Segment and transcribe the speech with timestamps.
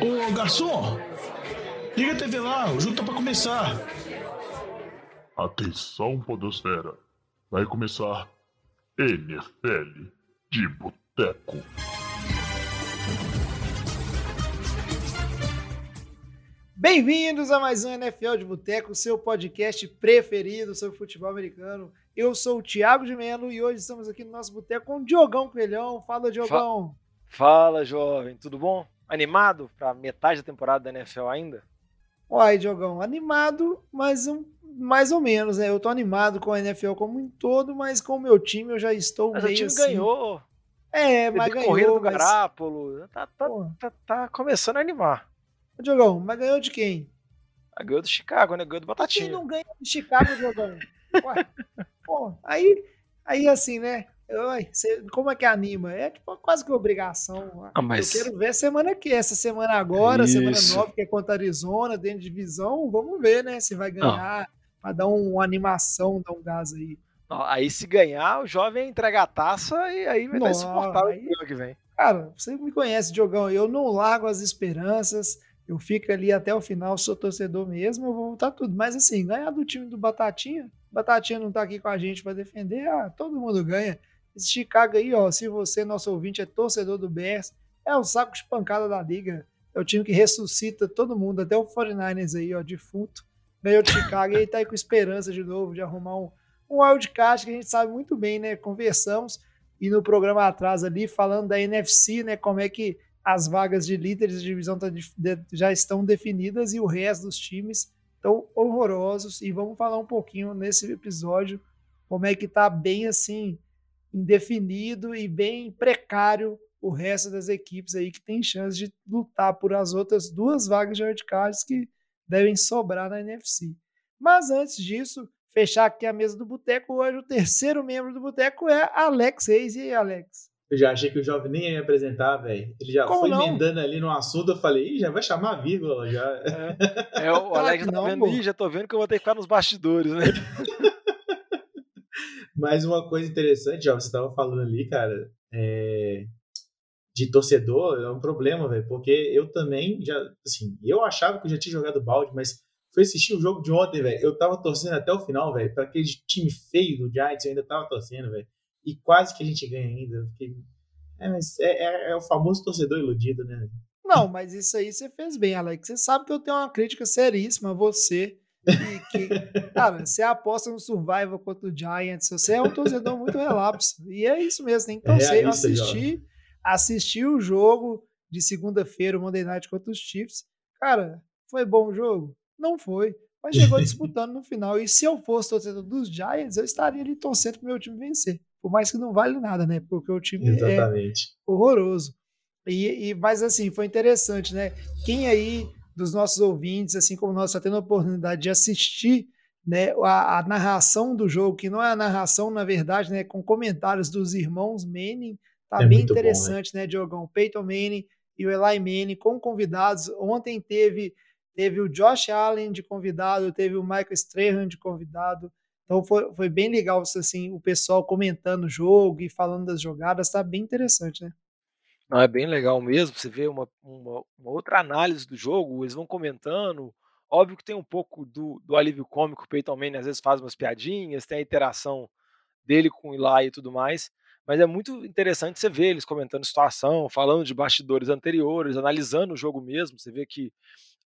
[0.00, 0.98] Ô, garçom!
[1.96, 3.80] Liga a TV lá, o jogo tá pra começar.
[5.36, 6.94] Atenção, Podosfera.
[7.50, 8.28] Vai começar
[8.98, 10.08] NFL
[10.50, 11.58] de Boteco.
[16.74, 21.92] Bem-vindos a mais um NFL de Boteco, seu podcast preferido sobre futebol americano.
[22.14, 25.04] Eu sou o Thiago de Melo e hoje estamos aqui no nosso boteco com o
[25.04, 26.02] Diogão Coelhão.
[26.02, 26.94] Fala, Diogão.
[27.26, 28.36] Fala, jovem.
[28.36, 28.86] Tudo bom?
[29.12, 31.62] Animado para metade da temporada da NFL ainda?
[32.30, 35.68] Uai, Diogão, animado, mas um, mais ou menos, né?
[35.68, 38.78] Eu tô animado com a NFL como um todo, mas com o meu time eu
[38.78, 39.76] já estou mas meio o time assim...
[39.76, 40.40] ganhou.
[40.90, 41.68] É, mas ganhou.
[41.68, 42.16] corrida do mas...
[42.16, 43.06] Garápolo.
[43.08, 43.48] Tá, tá,
[43.78, 45.28] tá, tá, começando a animar.
[45.78, 47.06] Ô, Diogão, mas ganhou de quem?
[47.76, 48.64] A ganhou do Chicago, né?
[48.64, 49.26] Ganhou do Batatinha.
[49.26, 50.78] Quem não ganha de Chicago, Diogão?
[51.22, 51.46] Ué,
[52.02, 52.82] pô, aí,
[53.26, 54.06] aí assim, né?
[54.32, 54.68] Oi,
[55.10, 55.92] como é que anima?
[55.92, 57.70] É tipo quase que obrigação.
[57.74, 58.14] Ah, mas...
[58.14, 60.32] Eu quero ver semana que essa semana agora, Isso.
[60.32, 63.60] semana nova, que é contra a Arizona, dentro de divisão, vamos ver, né?
[63.60, 64.48] Se vai ganhar,
[64.80, 66.98] para dar um, uma animação, dar um gás aí.
[67.28, 71.26] Aí se ganhar, o jovem entrega a taça e aí vai Nossa, estar insuportável aí,
[71.26, 71.76] ano que vem.
[71.96, 76.60] Cara, você me conhece, Diogão, eu não largo as esperanças, eu fico ali até o
[76.60, 78.74] final, sou torcedor mesmo, eu vou voltar tudo.
[78.74, 82.34] Mas assim, ganhar do time do Batatinha, Batatinha não tá aqui com a gente para
[82.34, 83.98] defender, ah, todo mundo ganha.
[84.34, 87.52] Esse Chicago aí, ó, se você, nosso ouvinte, é torcedor do Bears,
[87.84, 89.46] é o saco de pancada da liga.
[89.74, 93.24] É o time que ressuscita todo mundo, até o 49ers aí, ó, defunto.
[93.62, 96.30] Ganhou de Chicago e aí tá aí com esperança de novo de arrumar um,
[96.68, 98.56] um wildcard que a gente sabe muito bem, né?
[98.56, 99.40] Conversamos
[99.80, 102.36] e no programa atrás ali, falando da NFC, né?
[102.36, 106.72] Como é que as vagas de líderes de divisão tá de, de, já estão definidas
[106.72, 109.40] e o resto dos times estão horrorosos.
[109.40, 111.60] E vamos falar um pouquinho nesse episódio
[112.08, 113.58] como é que tá bem assim
[114.12, 119.72] indefinido e bem precário o resto das equipes aí que tem chance de lutar por
[119.72, 121.88] as outras duas vagas de wildcards que
[122.26, 123.74] devem sobrar na NFC.
[124.20, 128.68] Mas antes disso, fechar aqui a mesa do Boteco, hoje o terceiro membro do Boteco
[128.68, 129.76] é Alex Reis.
[129.76, 130.50] E aí, Alex?
[130.70, 132.74] Eu já achei que o jovem nem ia me apresentar, velho.
[132.80, 133.42] Ele já Como foi não?
[133.42, 136.24] emendando ali no assunto, eu falei, Ih, já vai chamar a vírgula, já.
[137.14, 139.20] É, é o Alex tá vendo, Ih, já tô vendo que eu vou ter que
[139.20, 140.24] ficar nos bastidores, né?
[142.54, 146.26] Mas uma coisa interessante, ó, você estava falando ali, cara, é,
[147.14, 151.50] de torcedor, é um problema, velho, porque eu também já, assim, eu achava que eu
[151.50, 154.94] já tinha jogado balde, mas fui assistir o jogo de ontem, velho, eu tava torcendo
[154.94, 158.46] até o final, velho, para aquele time feio do Giants, eu ainda tava torcendo, velho,
[158.84, 160.54] e quase que a gente ganha ainda, fiquei...
[161.20, 163.68] é, mas é, é, é o famoso torcedor iludido, né?
[164.04, 165.86] Não, mas isso aí você fez bem, Alex.
[165.86, 168.38] Você sabe que eu tenho uma crítica seríssima a você
[169.10, 169.28] que,
[169.74, 173.96] cara, você aposta no Survival contra o Giants, você é um torcedor muito relapso.
[174.08, 175.34] E é isso mesmo, tem que torcer.
[175.34, 176.22] É eu assisti,
[176.64, 180.44] assisti o jogo de segunda-feira, o Monday Night contra os Chiefs.
[180.80, 182.36] Cara, foi bom o jogo?
[182.58, 183.14] Não foi.
[183.42, 184.78] Mas chegou disputando no final.
[184.78, 188.40] E se eu fosse torcedor dos Giants, eu estaria ali torcendo pro meu time vencer.
[188.62, 189.80] Por mais que não vale nada, né?
[189.80, 191.24] Porque o time é Exatamente.
[191.26, 192.14] é horroroso.
[192.66, 194.70] E, e, mas assim, foi interessante, né?
[195.04, 199.28] Quem aí dos nossos ouvintes, assim como nós está tendo a oportunidade de assistir
[199.66, 203.42] né, a, a, narração do jogo, que não é a narração, na verdade, né, com
[203.42, 205.38] comentários dos irmãos Manning,
[205.70, 206.82] tá é bem interessante, bom, né?
[206.82, 207.30] né, Diogão?
[207.32, 208.04] Peyton Manning
[208.38, 210.08] e o Eli Manning com convidados.
[210.18, 211.14] Ontem teve
[211.54, 215.52] teve o Josh Allen de convidado, teve o Michael Strahan de convidado.
[215.84, 220.30] Então foi, foi bem legal assim, o pessoal comentando o jogo e falando das jogadas,
[220.30, 221.32] tá bem interessante, né?
[222.12, 223.18] Não, é bem legal mesmo.
[223.18, 226.94] Você vê uma, uma, uma, outra análise do jogo, eles vão comentando.
[227.30, 230.38] Óbvio que tem um pouco do, do alívio cômico, o Peyton Manning às vezes faz
[230.38, 232.10] umas piadinhas, tem a interação
[232.66, 234.10] dele com o Eli e tudo mais.
[234.46, 239.36] Mas é muito interessante você ver eles comentando situação, falando de bastidores anteriores, analisando o
[239.36, 239.98] jogo mesmo.
[239.98, 240.52] Você vê que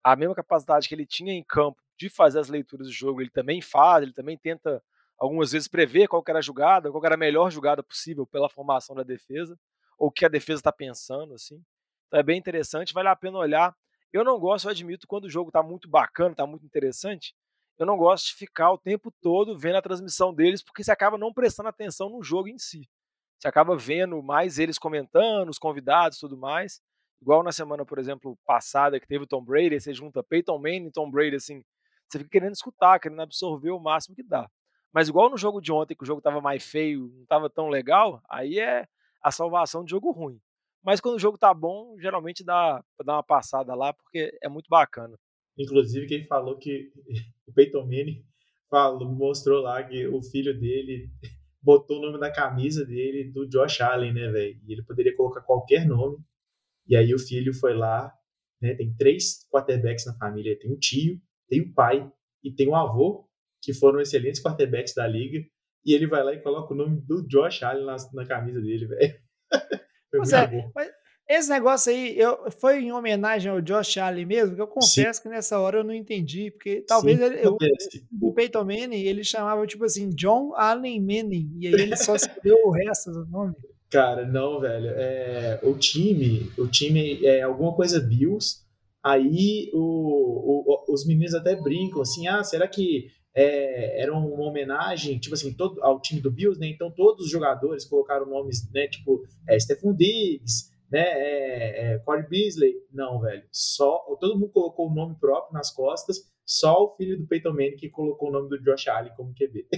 [0.03, 3.31] a mesma capacidade que ele tinha em campo de fazer as leituras do jogo, ele
[3.31, 4.83] também faz, ele também tenta
[5.17, 8.97] algumas vezes prever qual era a jogada, qual era a melhor jogada possível pela formação
[8.97, 9.57] da defesa
[9.99, 11.63] ou o que a defesa está pensando, assim.
[12.07, 13.75] Então é bem interessante, vale a pena olhar.
[14.13, 17.35] Eu não gosto, eu admito, quando o jogo está muito bacana, está muito interessante,
[17.79, 21.19] eu não gosto de ficar o tempo todo vendo a transmissão deles, porque você acaba
[21.19, 22.89] não prestando atenção no jogo em si.
[23.39, 26.81] Você acaba vendo mais eles comentando, os convidados tudo mais.
[27.21, 30.87] Igual na semana, por exemplo, passada, que teve o Tom Brady, você junta Peyton Manning
[30.87, 31.63] e Tom Brady, assim,
[32.09, 34.49] você fica querendo escutar, querendo absorver o máximo que dá.
[34.93, 37.69] Mas igual no jogo de ontem, que o jogo estava mais feio, não estava tão
[37.69, 38.87] legal, aí é
[39.27, 40.39] a salvação de jogo ruim.
[40.85, 44.69] Mas quando o jogo tá bom, geralmente dá dar uma passada lá, porque é muito
[44.69, 45.17] bacana.
[45.59, 46.93] Inclusive, quem falou que
[47.47, 48.25] o Peyton Manning
[48.71, 51.11] falou, mostrou lá que o filho dele
[51.61, 54.61] botou o nome da camisa dele do Josh Allen, né, velho?
[54.67, 56.19] E ele poderia colocar qualquer nome.
[56.87, 58.13] E aí o filho foi lá
[58.61, 58.75] né?
[58.75, 60.59] Tem três quarterbacks na família.
[60.59, 62.11] Tem o tio, tem o pai
[62.43, 63.29] e tem o avô,
[63.63, 65.45] que foram excelentes quarterbacks da liga.
[65.87, 68.87] E ele vai lá e coloca o nome do Josh Allen na, na camisa dele,
[68.87, 69.15] velho.
[70.09, 70.89] Pois é, mas
[71.29, 75.23] esse negócio aí eu, foi em homenagem ao Josh Allen mesmo, que eu confesso Sim.
[75.23, 77.59] que nessa hora eu não entendi, porque talvez Sim, ele, eu,
[78.23, 82.57] o Peyton Manning ele chamava tipo assim John Allen Manning, e aí ele só escolheu
[82.65, 83.55] o resto do nome.
[83.91, 84.91] Cara, não, velho.
[84.91, 88.65] É, o time, o time é alguma coisa Bills.
[89.03, 93.07] Aí o, o, os meninos até brincam assim, ah, será que
[93.37, 96.69] é, era uma homenagem, tipo assim, todo, ao time do Bills, né?
[96.69, 98.89] Então todos os jogadores colocaram nomes, né?
[98.89, 101.03] Tipo, é, Stephon Diggs, né?
[101.03, 102.75] É, é, Corey Beasley.
[102.91, 103.47] Não, velho.
[103.53, 106.33] Só todo mundo colocou o nome próprio nas costas.
[106.47, 109.69] Só o filho do Peyton Manning que colocou o nome do Josh Allen como QB.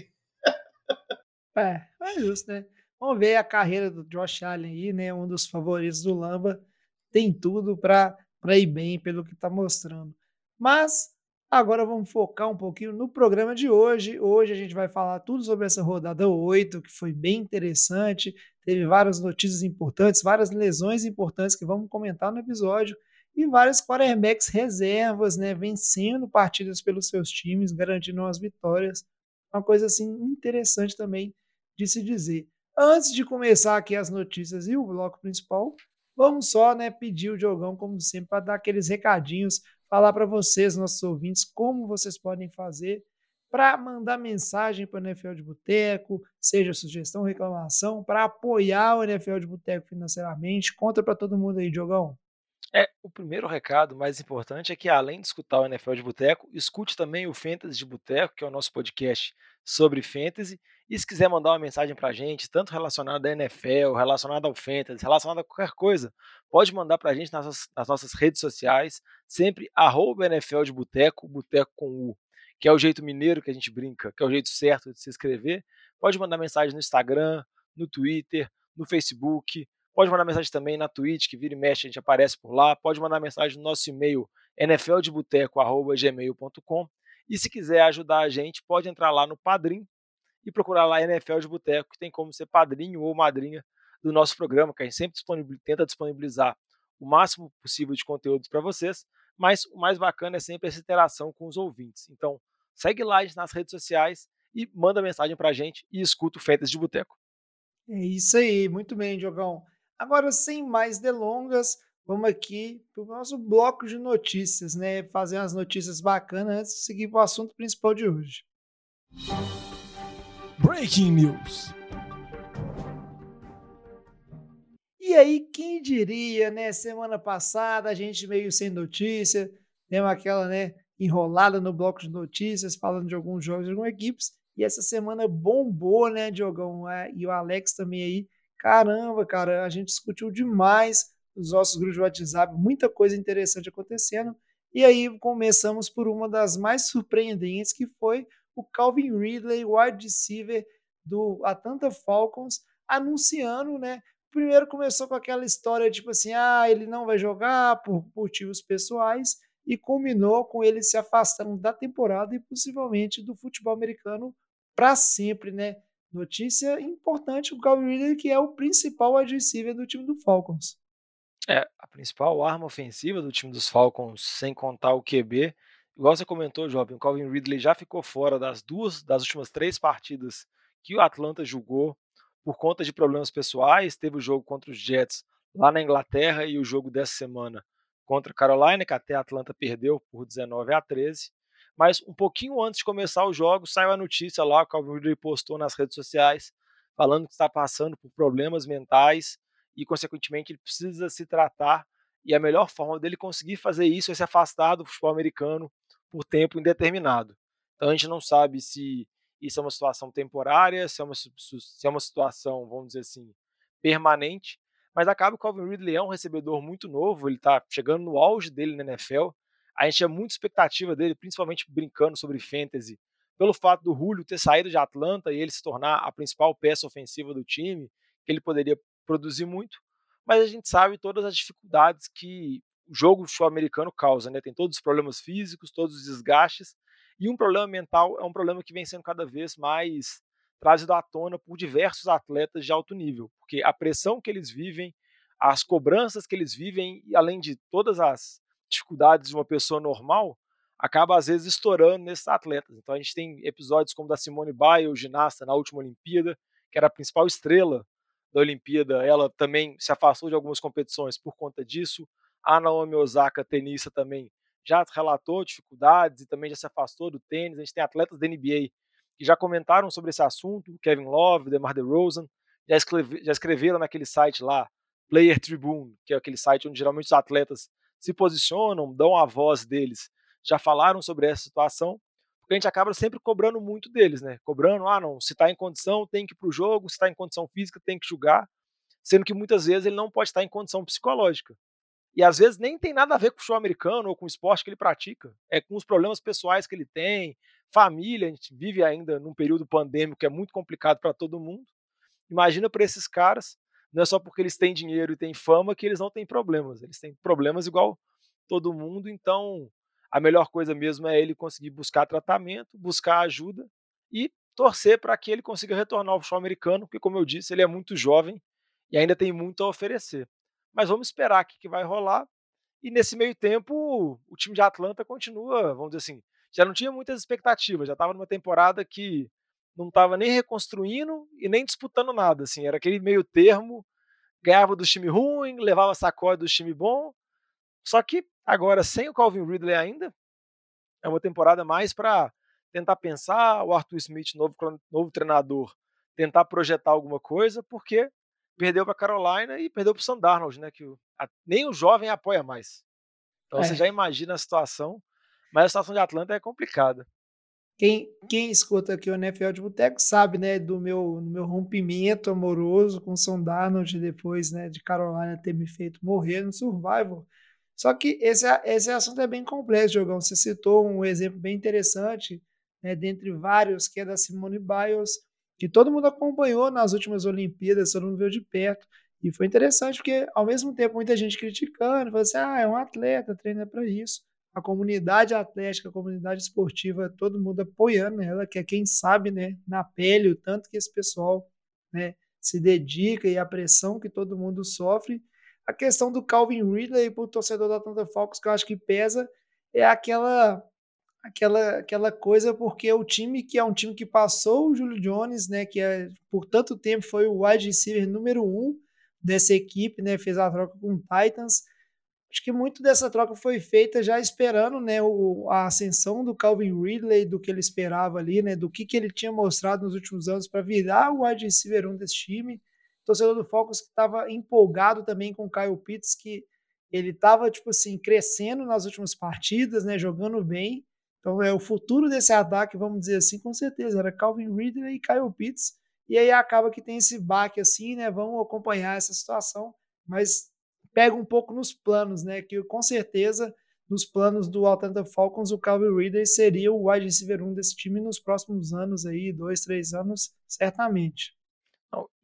[1.58, 2.64] é, é justo, né?
[3.00, 5.12] Vamos ver a carreira do Josh Allen aí, né?
[5.12, 6.64] Um dos favoritos do Lamba.
[7.10, 8.16] Tem tudo para
[8.56, 10.14] ir bem pelo que está mostrando.
[10.56, 11.17] Mas
[11.50, 14.20] agora vamos focar um pouquinho no programa de hoje.
[14.20, 18.34] Hoje a gente vai falar tudo sobre essa rodada 8, que foi bem interessante.
[18.64, 22.96] Teve várias notícias importantes, várias lesões importantes que vamos comentar no episódio.
[23.34, 25.54] E vários quarterbacks reservas, né?
[25.54, 29.04] Vencendo partidas pelos seus times, garantindo as vitórias.
[29.52, 31.34] Uma coisa assim interessante também
[31.78, 32.46] de se dizer.
[32.76, 35.74] Antes de começar aqui as notícias e o bloco principal,
[36.16, 40.76] vamos só né, pedir o Diogão, como sempre, para dar aqueles recadinhos, falar para vocês,
[40.76, 43.04] nossos ouvintes, como vocês podem fazer
[43.50, 49.38] para mandar mensagem para o NFL de Boteco, seja sugestão, reclamação, para apoiar o NFL
[49.38, 50.74] de Boteco financeiramente.
[50.74, 52.16] Conta para todo mundo aí, Diogão.
[52.74, 56.48] É, o primeiro recado mais importante é que, além de escutar o NFL de Boteco,
[56.52, 59.34] escute também o Fantasy de Boteco, que é o nosso podcast
[59.64, 63.94] sobre Fantasy, e se quiser mandar uma mensagem para a gente, tanto relacionada à NFL,
[63.94, 66.12] relacionada ao Fantasy, relacionada a qualquer coisa,
[66.50, 71.28] pode mandar para a gente nas, nas, nossas redes sociais, sempre arroba NFL de Boteco,
[71.28, 72.18] Boteco com U,
[72.58, 75.00] que é o jeito mineiro que a gente brinca, que é o jeito certo de
[75.00, 75.62] se inscrever.
[76.00, 77.42] Pode mandar mensagem no Instagram,
[77.76, 79.68] no Twitter, no Facebook,
[79.98, 82.76] pode mandar mensagem também na Twitch, que vira e mexe, a gente aparece por lá.
[82.76, 86.88] Pode mandar mensagem no nosso e-mail, nfldeboteco.gmail.com.
[87.28, 89.84] E se quiser ajudar a gente, pode entrar lá no Padrim,
[90.46, 93.64] e procurar lá NFL de Boteco, que tem como ser padrinho ou madrinha
[94.00, 96.56] do nosso programa, que a gente sempre disponibiliza, tenta disponibilizar
[97.00, 99.04] o máximo possível de conteúdos para vocês,
[99.36, 102.08] mas o mais bacana é sempre essa interação com os ouvintes.
[102.08, 102.40] Então,
[102.72, 106.70] segue lá nas redes sociais e manda mensagem para a gente e escuta o Feitas
[106.70, 107.18] de Boteco.
[107.88, 109.66] É isso aí, muito bem, Diogão.
[109.98, 115.02] Agora, sem mais delongas, vamos aqui para o nosso bloco de notícias, né?
[115.08, 118.44] Fazer umas notícias bacanas antes de seguir para o assunto principal de hoje.
[120.60, 121.74] Breaking News.
[125.00, 126.70] E aí, quem diria, né?
[126.70, 129.50] Semana passada a gente meio sem notícia,
[129.90, 134.30] deu aquela, né, enrolada no bloco de notícias, falando de alguns jogos de algumas equipes.
[134.56, 136.88] E essa semana bombou, né, Diogão?
[136.88, 138.28] É, e o Alex também aí.
[138.58, 144.34] Caramba, cara, a gente discutiu demais nos nossos grupos de WhatsApp, muita coisa interessante acontecendo.
[144.74, 148.26] E aí começamos por uma das mais surpreendentes, que foi
[148.56, 150.66] o Calvin Ridley, wide receiver
[151.04, 154.02] do Atlanta Falcons, anunciando, né?
[154.30, 159.36] Primeiro começou com aquela história tipo assim, ah, ele não vai jogar por motivos pessoais
[159.66, 164.34] e culminou com ele se afastando da temporada e possivelmente do futebol americano
[164.74, 165.76] para sempre, né?
[166.12, 170.78] Notícia importante o Calvin Ridley, que é o principal receiver do time do Falcons.
[171.48, 175.54] É, a principal arma ofensiva do time dos Falcons, sem contar o QB,
[175.96, 179.78] igual você comentou, Jovem, o Calvin Ridley já ficou fora das duas, das últimas três
[179.78, 180.46] partidas
[180.82, 181.96] que o Atlanta jogou
[182.44, 183.96] por conta de problemas pessoais.
[183.96, 185.24] Teve o jogo contra os Jets
[185.54, 187.64] lá na Inglaterra e o jogo dessa semana
[188.06, 191.30] contra a Carolina, que até a Atlanta perdeu por 19 a 13.
[191.78, 195.14] Mas um pouquinho antes de começar o jogo, saiu a notícia lá, o Calvin Ridley
[195.14, 196.52] postou nas redes sociais,
[196.96, 199.38] falando que está passando por problemas mentais
[199.76, 201.86] e, consequentemente, ele precisa se tratar.
[202.24, 205.70] E a melhor forma dele conseguir fazer isso é se afastar do futebol americano
[206.10, 207.36] por tempo indeterminado.
[207.76, 209.06] Então a gente não sabe se
[209.40, 211.30] isso é uma situação temporária, se é uma, se
[211.84, 213.32] é uma situação, vamos dizer assim,
[213.80, 214.58] permanente,
[214.92, 218.18] mas acaba que o Calvin Ridley é um recebedor muito novo, ele está chegando no
[218.18, 219.28] auge dele na NFL,
[219.78, 222.98] a gente tinha muita expectativa dele, principalmente brincando sobre fantasy,
[223.38, 226.86] pelo fato do Julio ter saído de Atlanta e ele se tornar a principal peça
[226.86, 227.88] ofensiva do time,
[228.26, 229.78] que ele poderia produzir muito,
[230.26, 234.40] mas a gente sabe todas as dificuldades que o jogo sul-americano causa, né?
[234.40, 236.74] Tem todos os problemas físicos, todos os desgastes,
[237.20, 240.20] e um problema mental é um problema que vem sendo cada vez mais
[240.60, 244.92] trazido à tona por diversos atletas de alto nível, porque a pressão que eles vivem,
[245.40, 250.38] as cobranças que eles vivem, e além de todas as dificuldades de uma pessoa normal,
[250.78, 252.76] acaba às vezes estourando nesses atletas.
[252.76, 256.38] Então a gente tem episódios como da Simone Biles, ginasta na última Olimpíada,
[256.70, 257.84] que era a principal estrela
[258.32, 262.06] da Olimpíada, ela também se afastou de algumas competições por conta disso.
[262.44, 264.30] A Naomi Osaka, tenista também,
[264.66, 267.58] já relatou dificuldades e também já se afastou do tênis.
[267.58, 268.68] A gente tem atletas da NBA
[269.18, 272.26] que já comentaram sobre esse assunto, Kevin Love, DeMar DeRozan,
[272.68, 274.68] já, escreve, já escreveram naquele site lá,
[275.08, 277.68] Player Tribune, que é aquele site onde geralmente os atletas
[277.98, 280.10] se posicionam, dão a voz deles,
[280.44, 282.00] já falaram sobre essa situação,
[282.40, 284.38] porque a gente acaba sempre cobrando muito deles, né?
[284.42, 287.08] Cobrando, ah, não, se está em condição, tem que ir para o jogo, se está
[287.08, 288.48] em condição física, tem que jogar,
[289.02, 291.54] sendo que muitas vezes ele não pode estar em condição psicológica.
[292.16, 294.28] E às vezes nem tem nada a ver com o show americano ou com o
[294.28, 295.32] esporte que ele pratica.
[295.50, 297.36] É com os problemas pessoais que ele tem,
[297.72, 298.26] família.
[298.26, 301.64] A gente vive ainda num período pandêmico que é muito complicado para todo mundo.
[302.30, 303.56] Imagina para esses caras,
[303.92, 306.82] não é só porque eles têm dinheiro e têm fama que eles não têm problemas.
[306.82, 307.98] Eles têm problemas igual
[308.48, 309.08] todo mundo.
[309.08, 309.70] Então,
[310.10, 313.68] a melhor coisa mesmo é ele conseguir buscar tratamento, buscar ajuda
[314.12, 317.62] e torcer para que ele consiga retornar ao futebol americano, porque, como eu disse, ele
[317.62, 318.42] é muito jovem
[318.90, 320.28] e ainda tem muito a oferecer
[320.78, 322.24] mas vamos esperar o que vai rolar.
[322.80, 326.92] E nesse meio tempo, o time de Atlanta continua, vamos dizer assim, já não tinha
[326.92, 329.28] muitas expectativas, já estava numa temporada que
[329.78, 333.86] não estava nem reconstruindo e nem disputando nada, assim, era aquele meio termo,
[334.42, 337.14] ganhava do time ruim, levava sacode do time bom.
[337.86, 340.12] Só que agora sem o Calvin Ridley ainda,
[341.02, 342.32] é uma temporada mais para
[342.72, 344.54] tentar pensar, o Arthur Smith, novo,
[344.90, 345.72] novo treinador,
[346.16, 348.10] tentar projetar alguma coisa, porque
[348.58, 350.70] perdeu para Carolina e perdeu para o Sandarnold, né?
[350.70, 352.84] Que o, a, nem o jovem apoia mais.
[353.46, 353.64] Então é.
[353.64, 355.00] você já imagina a situação,
[355.52, 357.06] mas a situação de Atlanta é complicada.
[357.78, 363.00] Quem, quem escuta aqui o NFL de Boteco sabe, né, do meu, meu rompimento amoroso
[363.00, 367.24] com o Sandarnold depois, né, de Carolina ter me feito morrer no Survival.
[367.76, 370.20] Só que esse, esse assunto é bem complexo, Jogão.
[370.20, 372.42] Você citou um exemplo bem interessante,
[372.82, 375.10] né, dentre vários, que é da Simone Biles,
[375.56, 378.86] que todo mundo acompanhou nas últimas Olimpíadas, todo mundo viu de perto.
[379.22, 382.76] E foi interessante porque, ao mesmo tempo, muita gente criticando, falando assim: ah, é um
[382.76, 384.22] atleta, treina para isso.
[384.54, 389.56] A comunidade atlética, a comunidade esportiva, todo mundo apoiando ela, que é quem sabe, né,
[389.66, 391.46] na pele, o tanto que esse pessoal
[391.92, 395.22] né, se dedica e a pressão que todo mundo sofre.
[395.66, 398.76] A questão do Calvin Ridley para o torcedor da Atlanta Falcons, que eu acho que
[398.76, 399.28] pesa,
[399.74, 400.64] é aquela
[401.22, 405.48] aquela, aquela coisa, porque o time que é um time que passou o Julio Jones,
[405.48, 408.78] né, que é, por tanto tempo foi o wide receiver número um
[409.22, 411.62] dessa equipe, né, fez a troca com o Titans.
[412.30, 416.78] Acho que muito dessa troca foi feita já esperando, né, o, a ascensão do Calvin
[416.78, 420.28] Ridley, do que ele esperava ali, né, do que, que ele tinha mostrado nos últimos
[420.28, 422.60] anos para virar o wide receiver um desse time.
[423.04, 426.44] Torcedor do Falcons que estava empolgado também com o Kyle Pitts, que
[426.92, 430.84] ele estava tipo assim crescendo nas últimas partidas, né, jogando bem
[431.20, 435.00] então, é o futuro desse ataque, vamos dizer assim, com certeza, era Calvin Ridley e
[435.00, 435.74] Kyle Pitts.
[436.08, 438.10] E aí acaba que tem esse baque assim, né?
[438.10, 439.74] Vamos acompanhar essa situação,
[440.06, 440.50] mas
[440.98, 442.42] pega um pouco nos planos, né?
[442.42, 443.54] Que com certeza
[443.88, 448.00] nos planos do Atlanta Falcons, o Calvin Ridley seria o wide receiver 1 desse time
[448.00, 451.36] nos próximos anos aí, dois, três anos, certamente.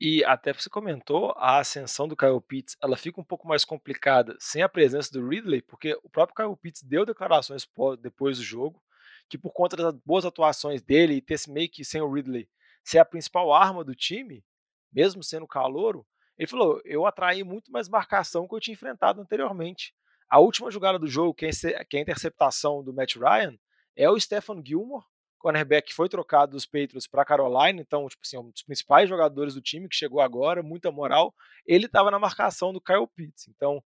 [0.00, 4.34] E até você comentou, a ascensão do Kyle Pitts, ela fica um pouco mais complicada
[4.40, 7.64] sem a presença do Ridley, porque o próprio Kyle Pitts deu declarações
[8.00, 8.82] depois do jogo,
[9.28, 12.48] que por conta das boas atuações dele e ter meio que sem o Ridley
[12.82, 14.44] ser a principal arma do time,
[14.92, 16.04] mesmo sendo calouro,
[16.38, 19.94] ele falou: eu atraí muito mais marcação que eu tinha enfrentado anteriormente.
[20.28, 23.56] A última jogada do jogo, que é, é a interceptação do Matt Ryan,
[23.96, 25.04] é o Stephen Gilmore,
[25.38, 29.54] cornerback que foi trocado dos Patriots para Carolina, então, tipo assim, um dos principais jogadores
[29.54, 31.34] do time que chegou agora, muita moral.
[31.66, 33.46] Ele estava na marcação do Kyle Pitts.
[33.48, 33.82] Então,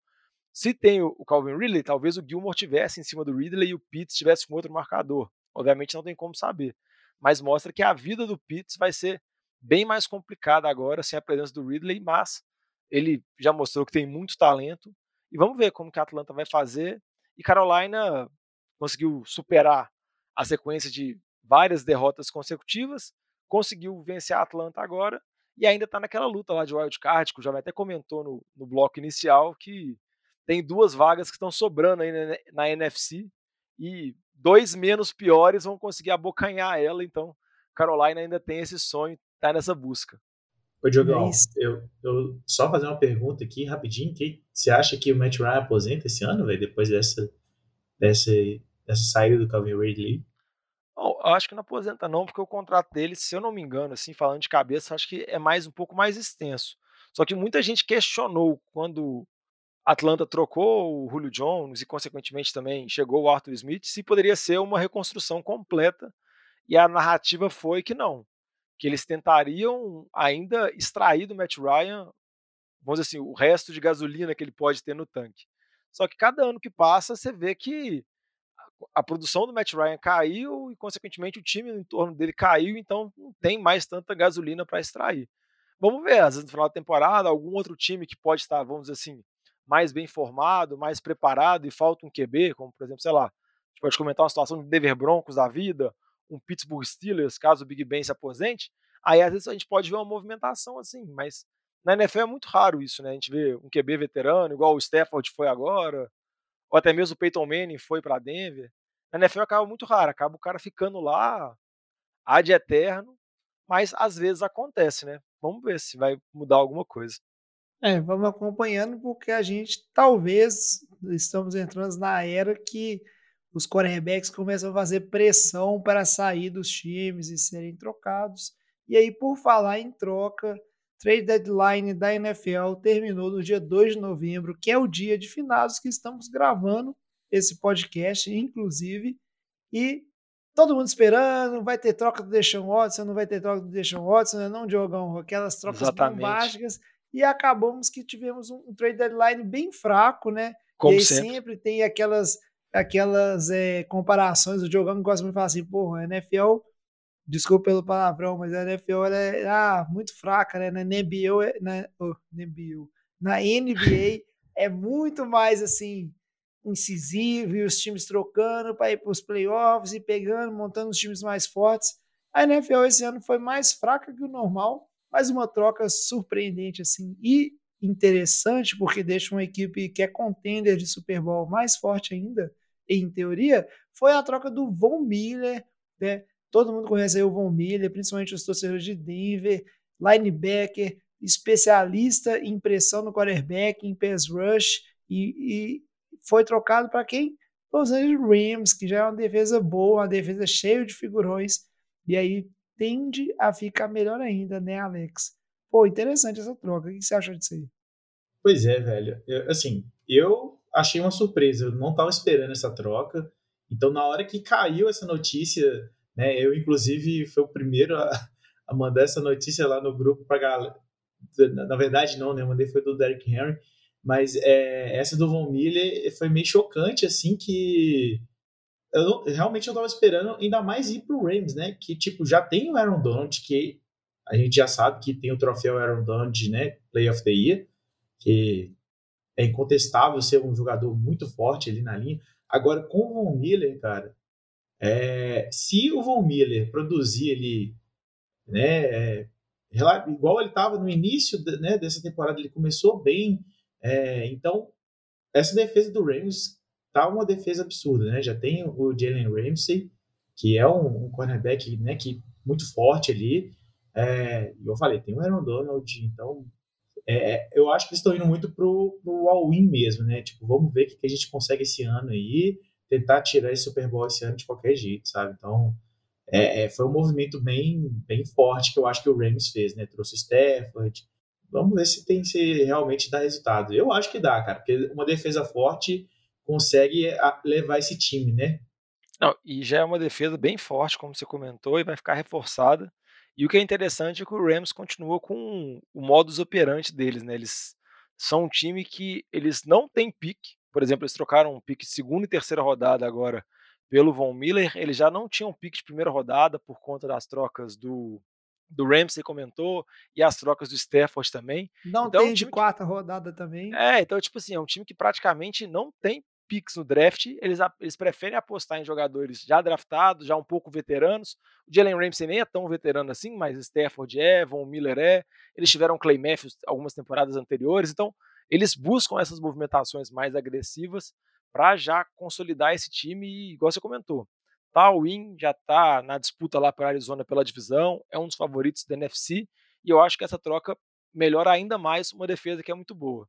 [0.53, 3.79] se tem o Calvin Ridley, talvez o Gilmore tivesse em cima do Ridley e o
[3.91, 5.31] Pitts tivesse com outro marcador.
[5.55, 6.77] Obviamente não tem como saber,
[7.21, 9.21] mas mostra que a vida do Pitts vai ser
[9.61, 12.43] bem mais complicada agora sem a presença do Ridley, mas
[12.91, 14.95] ele já mostrou que tem muito talento
[15.31, 17.03] e vamos ver como que a Atlanta vai fazer.
[17.37, 18.29] E Carolina
[18.79, 19.91] conseguiu superar
[20.37, 23.13] a sequência de várias derrotas consecutivas,
[23.49, 25.21] conseguiu vencer a Atlanta agora
[25.57, 28.47] e ainda está naquela luta lá de wild card, que o Jovem até comentou no,
[28.57, 29.99] no bloco inicial que
[30.47, 33.29] tem duas vagas que estão sobrando aí na, na NFC
[33.79, 37.37] e dois menos piores vão conseguir abocanhar ela, então
[37.75, 40.21] Carolina ainda tem esse sonho, tá nessa busca.
[40.83, 45.17] Ô, Diogão, eu, eu só fazer uma pergunta aqui rapidinho, que você acha que o
[45.17, 47.29] Matt Ryan aposenta esse ano, velho, depois dessa,
[47.99, 48.31] dessa,
[48.87, 50.25] dessa saída do Calvin Ridley?
[51.29, 53.95] eu acho que não aposenta não, porque o contrato dele, se eu não me engano,
[53.95, 56.77] assim, falando de cabeça, acho que é mais um pouco mais extenso.
[57.13, 59.27] Só que muita gente questionou quando
[59.85, 64.59] Atlanta trocou o Julio Jones e, consequentemente, também chegou o Arthur Smith, se poderia ser
[64.59, 66.13] uma reconstrução completa.
[66.69, 68.27] E a narrativa foi que não,
[68.79, 72.11] que eles tentariam ainda extrair do Matt Ryan,
[72.83, 75.47] vamos dizer assim, o resto de gasolina que ele pode ter no tanque.
[75.93, 78.05] Só que cada ano que passa, você vê que
[78.95, 83.13] a produção do Matt Ryan caiu e, consequentemente, o time no entorno dele caiu, então
[83.17, 85.29] não tem mais tanta gasolina para extrair.
[85.81, 88.83] Vamos ver, às vezes no final da temporada, algum outro time que pode estar, vamos
[88.83, 89.23] dizer assim,
[89.67, 93.31] mais bem formado, mais preparado e falta um QB, como por exemplo, sei lá, a
[93.71, 95.95] gente pode comentar uma situação de Denver Broncos da vida,
[96.31, 98.71] um Pittsburgh Steelers, caso o Big Ben se aposente,
[99.05, 101.45] aí às vezes a gente pode ver uma movimentação assim, mas
[101.85, 103.11] na NFL é muito raro isso, né?
[103.11, 106.11] A gente vê um QB veterano, igual o Stafford foi agora,
[106.71, 108.71] ou até mesmo o Peyton Manning foi para Denver.
[109.13, 111.57] Na NFL acaba muito raro, acaba o cara ficando lá
[112.27, 113.17] ad eterno,
[113.67, 115.21] mas às vezes acontece, né?
[115.41, 117.17] Vamos ver se vai mudar alguma coisa.
[117.81, 120.81] É, vamos acompanhando porque a gente talvez
[121.11, 123.01] estamos entrando na era que
[123.53, 128.53] os quarterbacks começam a fazer pressão para sair dos times e serem trocados.
[128.89, 130.57] E aí, por falar em troca,
[130.99, 135.29] trade deadline da NFL terminou no dia 2 de novembro, que é o dia de
[135.29, 136.97] finados que estamos gravando
[137.31, 139.17] esse podcast, inclusive.
[139.73, 140.03] E
[140.55, 144.05] todo mundo esperando, vai ter troca do Deshaun Watson, não vai ter troca do Deshaun
[144.05, 144.49] Watson, né?
[144.49, 145.19] não, Diogão?
[145.19, 146.17] Aquelas trocas Exatamente.
[146.17, 146.81] bombásticas.
[147.13, 150.55] E acabamos que tivemos um, um trade deadline bem fraco, né?
[150.77, 151.31] Como e sempre.
[151.31, 152.39] sempre tem aquelas
[152.81, 154.63] aquelas é, comparações.
[154.63, 156.59] O Diogão gosta muito de falar assim, porra, a NFL
[157.29, 160.71] desculpa pelo palavrão, mas a NFL é ah, muito fraca, né?
[160.71, 162.89] Na NBA, na, oh, NBA,
[163.21, 164.25] na NBA
[164.57, 166.13] é muito mais assim
[166.65, 171.23] incisivo e os times trocando para ir para os playoffs e pegando, montando os times
[171.23, 171.97] mais fortes.
[172.33, 177.17] A NFL esse ano foi mais fraca que o normal, mas uma troca surpreendente assim
[177.23, 182.53] e interessante porque deixa uma equipe que é contender de Super Bowl mais forte ainda,
[182.89, 185.65] em teoria, foi a troca do Von Miller,
[186.01, 186.25] né?
[186.51, 189.65] Todo mundo conhece o Von Miller, principalmente os torcedores de Denver,
[190.01, 195.83] linebacker, especialista em pressão no quarterback, em pass rush, e, e
[196.23, 197.37] foi trocado para quem?
[197.73, 201.67] Los Angeles Rams, que já é uma defesa boa, uma defesa cheia de figurões,
[202.07, 205.37] e aí tende a ficar melhor ainda, né, Alex?
[205.71, 206.89] Pô, interessante essa troca.
[206.89, 207.67] O que você acha disso aí?
[208.43, 209.23] Pois é, velho.
[209.27, 211.67] Eu, assim, eu achei uma surpresa.
[211.67, 213.31] Eu não estava esperando essa troca.
[213.71, 216.37] Então, na hora que caiu essa notícia né?
[216.37, 218.11] Eu, inclusive, fui o primeiro a,
[218.67, 220.77] a mandar essa notícia lá no grupo para galera.
[221.55, 222.43] Na verdade, não, né?
[222.43, 223.57] Eu mandei foi do Derrick Henry.
[224.03, 228.21] Mas é, essa do Von Miller foi meio chocante, assim, que
[228.93, 231.77] eu não, realmente eu tava esperando ainda mais ir pro Rams, né?
[231.81, 233.81] Que, tipo, já tem o Aaron Donald, que
[234.29, 236.79] a gente já sabe que tem o troféu Aaron Donald, né?
[236.91, 237.67] Play of the Year,
[238.19, 238.73] que
[239.39, 242.21] é incontestável ser um jogador muito forte ali na linha.
[242.49, 244.13] Agora, com o Von Miller, cara,
[244.81, 247.77] é, se o Von Miller produzir ele,
[248.49, 249.29] né, é,
[250.09, 253.39] igual ele estava no início né, dessa temporada, ele começou bem.
[253.81, 254.69] É, então,
[255.33, 256.59] essa defesa do Rams
[256.93, 258.21] tá uma defesa absurda, né?
[258.21, 259.89] Já tem o Jalen Ramsey,
[260.35, 263.53] que é um, um cornerback né, que muito forte ali.
[263.95, 266.45] É, eu falei, tem o Aaron Donald, então
[267.09, 270.21] é, é, eu acho que eles estão indo muito pro, pro all-in mesmo, né?
[270.21, 273.89] Tipo, vamos ver o que a gente consegue esse ano aí tentar tirar esse Super
[273.89, 275.35] Bowl esse ano de qualquer jeito, sabe?
[275.37, 275.75] Então,
[276.31, 279.75] é, é, foi um movimento bem, bem forte que eu acho que o Rams fez,
[279.75, 279.87] né?
[279.87, 281.03] Trouxe o Stafford.
[281.51, 283.73] Vamos ver se tem se realmente dá resultado.
[283.73, 286.07] Eu acho que dá, cara, porque uma defesa forte
[286.45, 287.11] consegue
[287.43, 288.61] levar esse time, né?
[289.19, 292.93] Não, e já é uma defesa bem forte, como você comentou, e vai ficar reforçada.
[293.39, 297.23] E o que é interessante é que o Rams continua com o modus operandi deles,
[297.23, 297.37] né?
[297.37, 297.77] Eles
[298.17, 301.91] são um time que eles não têm pique, por exemplo, eles trocaram um pique de
[301.91, 303.45] segunda e terceira rodada agora
[303.89, 304.77] pelo Von Miller.
[304.77, 308.21] Eles já não tinham pique de primeira rodada por conta das trocas do,
[308.69, 311.71] do Ramsey comentou, e as trocas do Stafford também.
[311.85, 312.91] Não então, tem é um de quarta que...
[312.91, 313.75] rodada também.
[313.75, 317.59] É, então, tipo assim, é um time que praticamente não tem picks no draft, eles,
[317.79, 321.37] eles preferem apostar em jogadores já draftados, já um pouco veteranos.
[321.69, 325.25] O Jalen Ramsey nem é tão veterano assim, mas Stafford é, Von Miller é.
[325.55, 328.15] Eles tiveram Clay Matthews algumas temporadas anteriores, então
[328.51, 331.13] eles buscam essas movimentações mais agressivas
[331.53, 334.27] para já consolidar esse time e, igual você comentou,
[334.73, 338.37] tá, o Win já está na disputa lá para Arizona pela divisão, é um dos
[338.37, 339.49] favoritos da NFC
[339.85, 340.77] e eu acho que essa troca
[341.15, 343.29] melhora ainda mais uma defesa que é muito boa.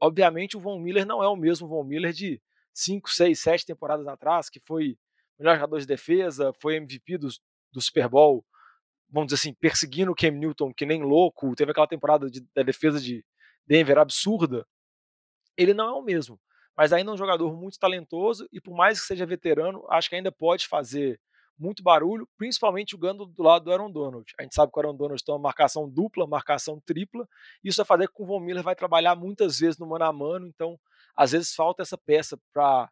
[0.00, 2.40] Obviamente o Von Miller não é o mesmo Von Miller de
[2.76, 4.98] 5, 6, 7 temporadas atrás, que foi
[5.38, 7.28] melhor jogador de defesa, foi MVP do,
[7.72, 8.44] do Super Bowl,
[9.08, 12.62] vamos dizer assim, perseguindo o Cam Newton que nem louco, teve aquela temporada de, da
[12.62, 13.24] defesa de
[13.66, 14.66] Denver absurda.
[15.56, 16.38] ele não é o mesmo.
[16.76, 20.16] Mas ainda é um jogador muito talentoso e por mais que seja veterano, acho que
[20.16, 21.18] ainda pode fazer
[21.58, 24.30] muito barulho, principalmente jogando do lado do Aaron Donald.
[24.38, 27.26] A gente sabe que o Aaron Donald tem uma marcação dupla, marcação tripla,
[27.64, 30.12] isso vai fazer com que o Von Miller vai trabalhar muitas vezes no mano a
[30.12, 30.78] mano, então
[31.16, 32.90] às vezes falta essa peça para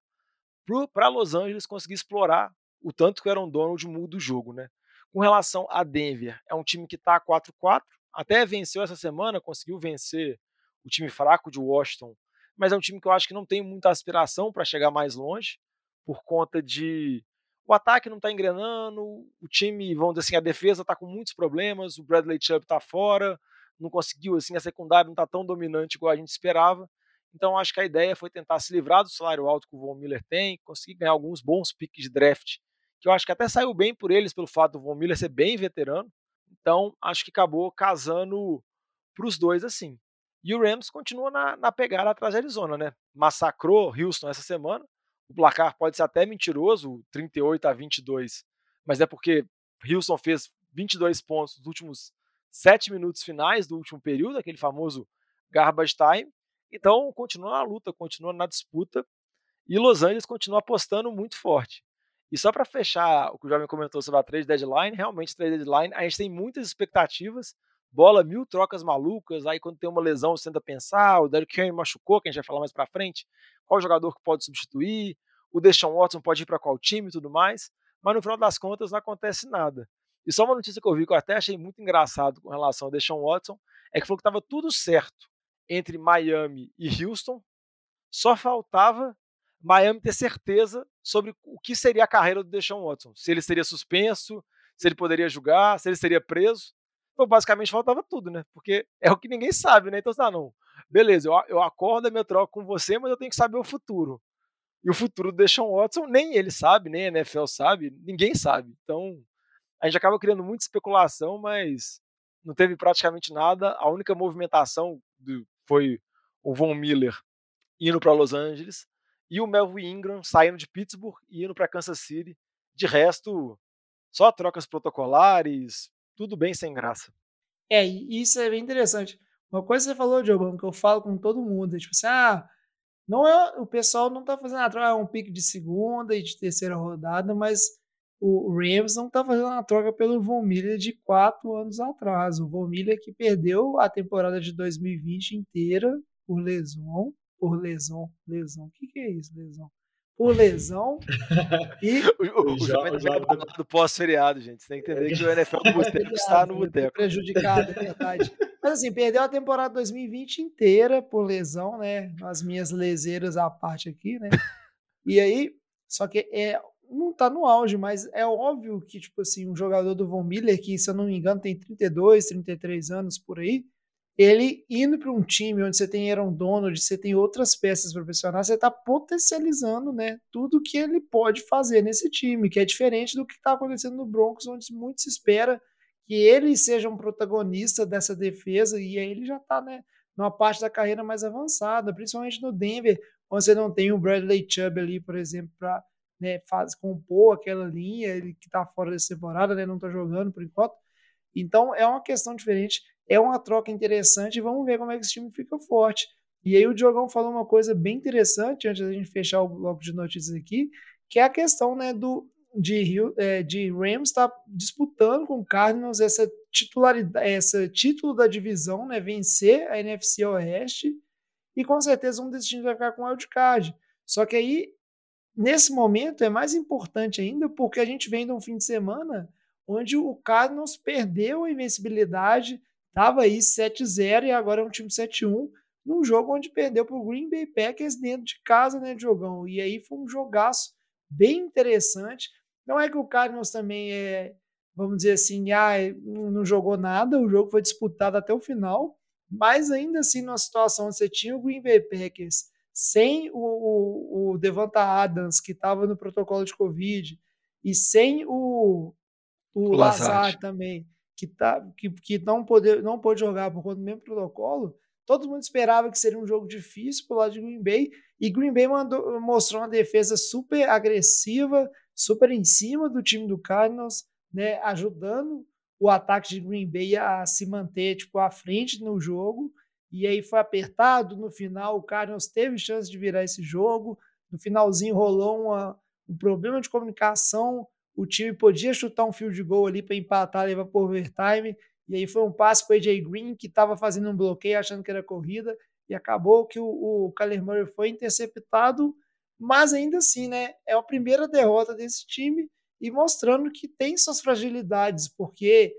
[1.09, 4.69] Los Angeles conseguir explorar o tanto que o Aaron Donald muda o jogo, né?
[5.13, 7.83] Com relação a Denver, é um time que está 4-4,
[8.13, 10.39] até venceu essa semana, conseguiu vencer
[10.85, 12.17] o time fraco de Washington,
[12.57, 15.15] mas é um time que eu acho que não tem muita aspiração para chegar mais
[15.15, 15.59] longe,
[16.05, 17.25] por conta de
[17.67, 21.33] o ataque não está engrenando, o time, vamos dizer assim, a defesa está com muitos
[21.33, 23.41] problemas, o Bradley Chubb está fora,
[23.81, 26.89] não conseguiu, assim, a secundária não está tão dominante igual a gente esperava.
[27.35, 29.97] Então acho que a ideia foi tentar se livrar do salário alto que o Von
[29.97, 32.59] Miller tem, conseguir ganhar alguns bons piques de draft,
[33.01, 35.29] que eu acho que até saiu bem por eles pelo fato do Von Miller ser
[35.29, 36.11] bem veterano.
[36.61, 38.63] Então acho que acabou casando
[39.15, 39.99] para os dois assim.
[40.43, 42.93] E o Rams continua na, na pegada atrás da Arizona, né?
[43.15, 44.85] Massacrou Houston essa semana,
[45.29, 48.45] o placar pode ser até mentiroso, 38 a 22,
[48.85, 49.47] mas é porque
[49.91, 52.13] Houston fez 22 pontos nos últimos
[52.51, 55.09] 7 minutos finais do último período, aquele famoso
[55.51, 56.31] garbage time.
[56.75, 59.07] Então, continua na luta, continua na disputa
[59.69, 61.85] e Los Angeles continua apostando muito forte.
[62.33, 65.59] E só para fechar o que o jovem comentou sobre a trade deadline, realmente trade
[65.59, 67.55] deadline, a gente tem muitas expectativas,
[67.93, 71.71] bola, mil trocas malucas, aí quando tem uma lesão você tenta pensar, o Derrick Henry
[71.71, 73.25] machucou, que a gente vai falar mais para frente,
[73.65, 75.17] qual jogador que pode substituir,
[75.53, 77.71] o Deshaun Watson pode ir para qual time e tudo mais,
[78.03, 79.89] mas no final das contas não acontece nada.
[80.27, 82.89] E só uma notícia que eu vi que eu até achei muito engraçado com relação
[82.89, 83.57] ao Deshaun Watson,
[83.95, 85.33] é que falou que estava tudo certo
[85.69, 87.43] entre Miami e Houston,
[88.11, 89.17] só faltava
[89.61, 93.65] Miami ter certeza sobre o que seria a carreira do Deshaun Watson, se ele seria
[93.65, 94.45] suspenso,
[94.77, 96.73] se ele poderia jogar, se ele seria preso.
[97.13, 98.45] Então, basicamente, faltava tudo, né?
[98.53, 99.99] Porque é o que ninguém sabe, né?
[99.99, 100.53] Então, tá, não.
[100.91, 103.65] Beleza, eu, eu acordo a minha troca com você, mas eu tenho que saber o
[103.65, 104.21] futuro.
[104.85, 108.75] E o futuro do Deshaun Watson nem ele sabe, nem a NFL sabe, ninguém sabe.
[108.83, 109.19] Então,
[109.81, 112.01] a gente acaba criando muita especulação, mas
[112.45, 113.73] não teve praticamente nada.
[113.79, 116.01] A única movimentação do, foi
[116.43, 117.15] o Von Miller
[117.81, 118.87] indo para Los Angeles
[119.31, 122.37] e o Melvin Ingram saindo de Pittsburgh e indo para Kansas City.
[122.75, 123.59] De resto,
[124.11, 127.13] só trocas protocolares, tudo bem sem graça.
[127.71, 129.19] É, isso é bem interessante.
[129.51, 132.07] Uma coisa que você falou, Diogão, que eu falo com todo mundo, é tipo assim,
[132.07, 132.49] ah,
[133.07, 136.23] não é, o pessoal não tá fazendo a troca, é um pique de segunda e
[136.23, 137.61] de terceira rodada, mas
[138.27, 142.41] o Rams não tá fazendo a troca pelo Von Miller de quatro anos atrás.
[142.41, 145.93] O Von Miller que perdeu a temporada de 2020 inteira
[146.27, 148.65] por lesão, por lesão, lesão.
[148.65, 149.71] O que, que é isso, lesão?
[150.17, 150.99] por lesão.
[151.83, 152.93] e o, o, o jovem
[153.57, 154.63] do pós-feriado, gente.
[154.63, 156.93] Você tem que entender que o NFL do Boteco está no Boteco.
[156.93, 158.33] Prejudicado, é verdade.
[158.63, 162.15] Mas assim, perdeu a temporada 2020 inteira por lesão, né?
[162.23, 164.31] As minhas leseiras à parte aqui, né?
[165.05, 165.51] E aí,
[165.87, 166.59] só que é,
[166.95, 170.61] não tá no auge, mas é óbvio que, tipo assim, um jogador do Von Miller,
[170.61, 173.65] que se eu não me engano tem 32, 33 anos por aí,
[174.17, 178.47] ele indo para um time onde você tem Aaron Donald, você tem outras peças profissionais,
[178.47, 183.27] você está potencializando né, tudo que ele pode fazer nesse time, que é diferente do
[183.27, 185.61] que está acontecendo no Broncos, onde muito se espera
[186.07, 189.83] que ele seja um protagonista dessa defesa, e aí ele já está né,
[190.17, 192.99] numa parte da carreira mais avançada, principalmente no Denver,
[193.31, 195.83] onde você não tem o Bradley Chubb ali, por exemplo, para
[196.21, 196.41] né,
[196.81, 200.75] compor aquela linha, ele que está fora dessa temporada, né, não está jogando por enquanto.
[201.35, 205.05] Então é uma questão diferente é uma troca interessante e vamos ver como é que
[205.05, 206.07] esse time fica forte.
[206.45, 209.81] E aí o Diogão falou uma coisa bem interessante antes da gente fechar o bloco
[209.81, 210.71] de notícias aqui,
[211.09, 215.45] que é a questão né, do, de, é, de Rams estar tá disputando com o
[215.45, 220.95] Cardinals essa titularidade, essa título da divisão, né, vencer a NFC Oeste,
[221.57, 223.75] e com certeza um desses times vai ficar com o wildcard.
[224.05, 224.74] Só que aí,
[225.37, 229.29] nesse momento, é mais importante ainda, porque a gente vem de um fim de semana
[229.67, 232.61] onde o Cardinals perdeu a invencibilidade,
[232.95, 235.51] Tava aí 7-0 e agora é um time 7-1
[235.85, 239.47] num jogo onde perdeu para o Green Bay Packers dentro de casa, né, jogão?
[239.47, 240.73] E aí foi um jogaço
[241.11, 242.31] bem interessante.
[242.65, 244.35] Não é que o Cardinals também é,
[244.75, 245.73] vamos dizer assim, ah,
[246.05, 248.97] não jogou nada, o jogo foi disputado até o final,
[249.29, 252.45] mas ainda assim, numa situação onde você tinha o Green Bay Packers
[252.75, 257.17] sem o, o, o Devonta Adams, que estava no protocolo de Covid,
[257.63, 258.93] e sem o,
[259.55, 260.85] o, o Lazar também,
[261.17, 265.29] que, tá, que, que não, pode, não pôde jogar por conta do mesmo protocolo, todo
[265.29, 268.67] mundo esperava que seria um jogo difícil pro lado de Green Bay, e Green Bay
[268.67, 275.47] mandou, mostrou uma defesa super agressiva, super em cima do time do Cardinals, né, ajudando
[275.79, 279.53] o ataque de Green Bay a se manter tipo, à frente no jogo,
[279.97, 281.17] e aí foi apertado.
[281.17, 283.97] No final, o Cardinals teve chance de virar esse jogo.
[284.29, 285.79] No finalzinho rolou uma,
[286.09, 287.65] um problema de comunicação.
[287.95, 291.57] O time podia chutar um field goal ali para empatar, levar por overtime.
[291.89, 294.91] E aí foi um passe para AJ Green, que estava fazendo um bloqueio, achando que
[294.91, 295.57] era corrida.
[295.89, 298.97] E acabou que o, o Kyler Murray foi interceptado.
[299.39, 300.55] Mas ainda assim, né?
[300.67, 305.73] É a primeira derrota desse time e mostrando que tem suas fragilidades, porque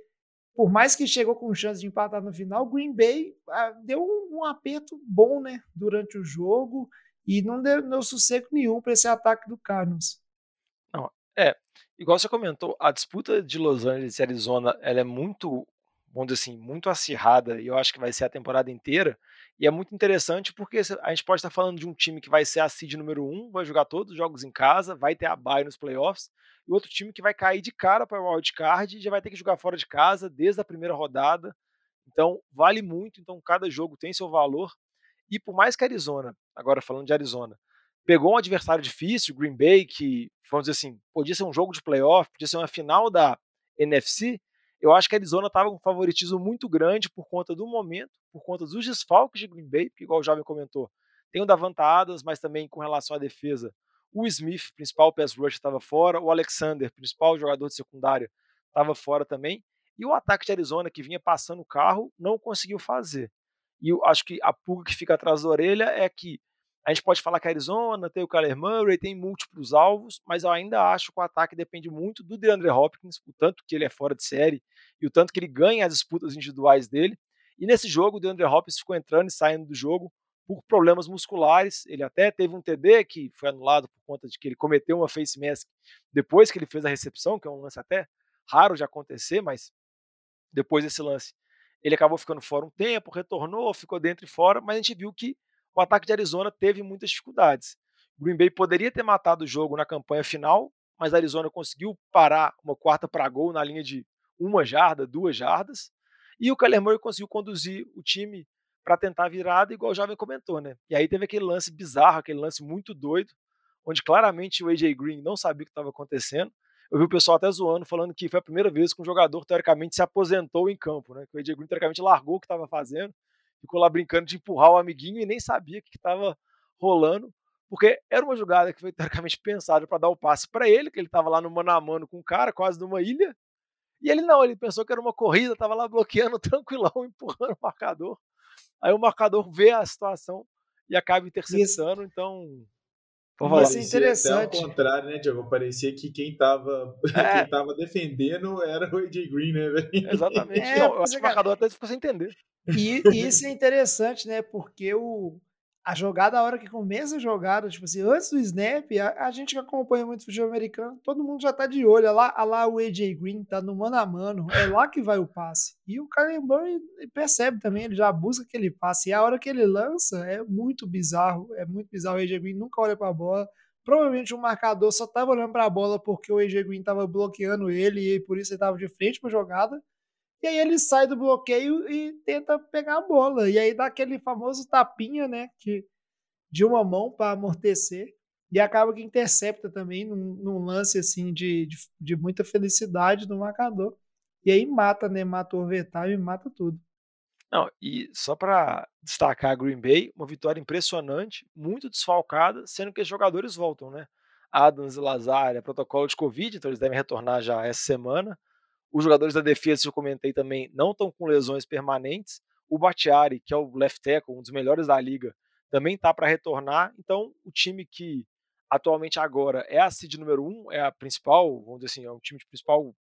[0.56, 4.38] por mais que chegou com chance de empatar no final, Green Bay ah, deu um,
[4.38, 6.90] um, aperto bom, né, durante o jogo
[7.28, 10.22] e não deu, deu sossego nenhum para esse ataque do Cardinals.
[10.94, 11.56] Não, é,
[12.00, 15.68] igual você comentou, a disputa de Los Angeles e Arizona, ela é muito,
[16.16, 19.20] vamos dizer assim, muito acirrada e eu acho que vai ser a temporada inteira.
[19.60, 22.46] E é muito interessante porque a gente pode estar falando de um time que vai
[22.46, 25.36] ser a seed número um, vai jogar todos os jogos em casa, vai ter a
[25.36, 26.30] bye nos playoffs,
[26.66, 29.30] e outro time que vai cair de cara para o wildcard e já vai ter
[29.30, 31.54] que jogar fora de casa desde a primeira rodada.
[32.08, 33.20] Então, vale muito.
[33.20, 34.72] Então, cada jogo tem seu valor.
[35.30, 37.60] E por mais que a Arizona, agora falando de Arizona,
[38.06, 41.84] pegou um adversário difícil, Green Bay, que, vamos dizer assim, podia ser um jogo de
[41.84, 43.38] playoff, podia ser uma final da
[43.78, 44.40] NFC,
[44.82, 48.12] eu acho que a Arizona estava com um favoritismo muito grande por conta do momento,
[48.32, 50.90] por conta dos desfalques de Green Bay, porque, igual o Jovem comentou,
[51.32, 53.74] tem o Davanta Adams, mas também com relação à defesa,
[54.14, 56.22] o Smith, principal pass rush, estava fora.
[56.22, 58.32] O Alexander, principal jogador de secundária,
[58.68, 59.62] estava fora também.
[60.00, 63.30] E o ataque de Arizona, que vinha passando o carro, não conseguiu fazer.
[63.82, 66.40] E eu acho que a pulga que fica atrás da orelha é que
[66.86, 70.44] a gente pode falar que a Arizona tem o Kyler Murray, tem múltiplos alvos, mas
[70.44, 73.86] eu ainda acho que o ataque depende muito do DeAndre Hopkins, o tanto que ele
[73.86, 74.62] é fora de série
[75.02, 77.18] e o tanto que ele ganha as disputas individuais dele.
[77.58, 80.14] E nesse jogo, o DeAndre Hopkins ficou entrando e saindo do jogo
[80.46, 81.88] por problemas musculares.
[81.88, 85.10] Ele até teve um TD que foi anulado por conta de que ele cometeu uma
[85.10, 85.68] face mask
[86.14, 88.08] depois que ele fez a recepção, que é um lance até
[88.48, 89.72] raro de acontecer, mas
[90.54, 91.34] depois desse lance
[91.86, 95.14] ele acabou ficando fora um tempo, retornou, ficou dentro e fora, mas a gente viu
[95.14, 95.38] que
[95.76, 97.78] o ataque de Arizona teve muitas dificuldades.
[98.18, 102.54] Green Bay poderia ter matado o jogo na campanha final, mas a Arizona conseguiu parar
[102.64, 104.06] uma quarta para gol na linha de
[104.40, 105.92] uma jarda, duas jardas,
[106.40, 108.48] e o Kyler Murray conseguiu conduzir o time
[108.84, 110.78] para tentar a virada, igual o jovem comentou, né?
[110.90, 113.34] E aí teve aquele lance bizarro, aquele lance muito doido,
[113.86, 116.52] onde claramente o AJ Green não sabia o que estava acontecendo.
[116.92, 119.44] Eu vi o pessoal até zoando, falando que foi a primeira vez que um jogador,
[119.44, 121.26] teoricamente, se aposentou em campo, né?
[121.30, 123.14] Que o AJ Green, teoricamente, largou o que estava fazendo,
[123.66, 126.38] ficou lá brincando de empurrar o amiguinho e nem sabia o que estava
[126.80, 127.34] rolando,
[127.70, 131.00] porque era uma jogada que foi, teoricamente, pensada para dar o passe para ele, que
[131.00, 133.36] ele estava lá no mano a mano com o cara, quase numa ilha,
[134.02, 137.58] e ele não, ele pensou que era uma corrida, estava lá bloqueando tranquilão, empurrando o
[137.62, 138.18] marcador.
[138.82, 140.46] Aí o marcador vê a situação
[140.90, 142.12] e acaba interceptando, Isso.
[143.36, 143.62] Então.
[143.62, 144.48] Isso é interessante.
[144.48, 145.50] Até ao contrário, né, Diego?
[145.50, 147.42] Parecia que quem tava, é.
[147.42, 149.90] quem tava defendendo era o AJ Green, né, velho?
[149.94, 150.60] Exatamente.
[150.62, 152.34] É, Não, eu acho que o marcador até ficou sem entender.
[152.68, 154.42] E, e isso é interessante, né?
[154.42, 155.38] Porque o,
[155.86, 159.32] a jogada, a hora que começa a jogada, tipo assim, antes do snap, a, a
[159.32, 162.12] gente que acompanha muito futebol americano, todo mundo já tá de olho.
[162.12, 165.28] Lá, lá o AJ Green tá no mano a mano, é lá que vai o
[165.28, 165.76] passe.
[165.88, 166.80] E o Kyler Murray
[167.14, 169.12] percebe também, ele já busca aquele passe.
[169.12, 172.18] E a hora que ele lança é muito bizarro, é muito bizarro.
[172.18, 173.48] O AJ Green nunca olha pra bola.
[173.84, 178.16] Provavelmente o marcador só tava olhando pra bola porque o AJ Green tava bloqueando ele
[178.16, 179.80] e por isso ele tava de frente pra jogada.
[180.46, 183.50] E aí ele sai do bloqueio e tenta pegar a bola.
[183.50, 185.50] E aí dá aquele famoso tapinha, né?
[185.58, 185.84] Que,
[186.52, 188.14] de uma mão para amortecer.
[188.52, 193.40] E acaba que intercepta também num, num lance assim de, de, de, muita felicidade do
[193.40, 193.98] marcador.
[194.46, 195.24] E aí mata, né?
[195.24, 196.80] Mata o overtime mata tudo.
[197.52, 203.02] Não, e só para destacar a Green Bay, uma vitória impressionante, muito desfalcada, sendo que
[203.02, 204.06] os jogadores voltam, né?
[204.52, 208.38] Adams e Lazar é protocolo de Covid, então eles devem retornar já essa semana.
[208.96, 212.42] Os jogadores da defesa, que eu comentei também, não estão com lesões permanentes.
[212.70, 215.36] O Batiari, que é o left tackle, um dos melhores da liga,
[215.70, 216.94] também está para retornar.
[216.98, 218.26] Então, o time que
[218.70, 222.22] atualmente agora é a seed número um, é a principal, vamos dizer assim, é o
[222.22, 222.96] time de principal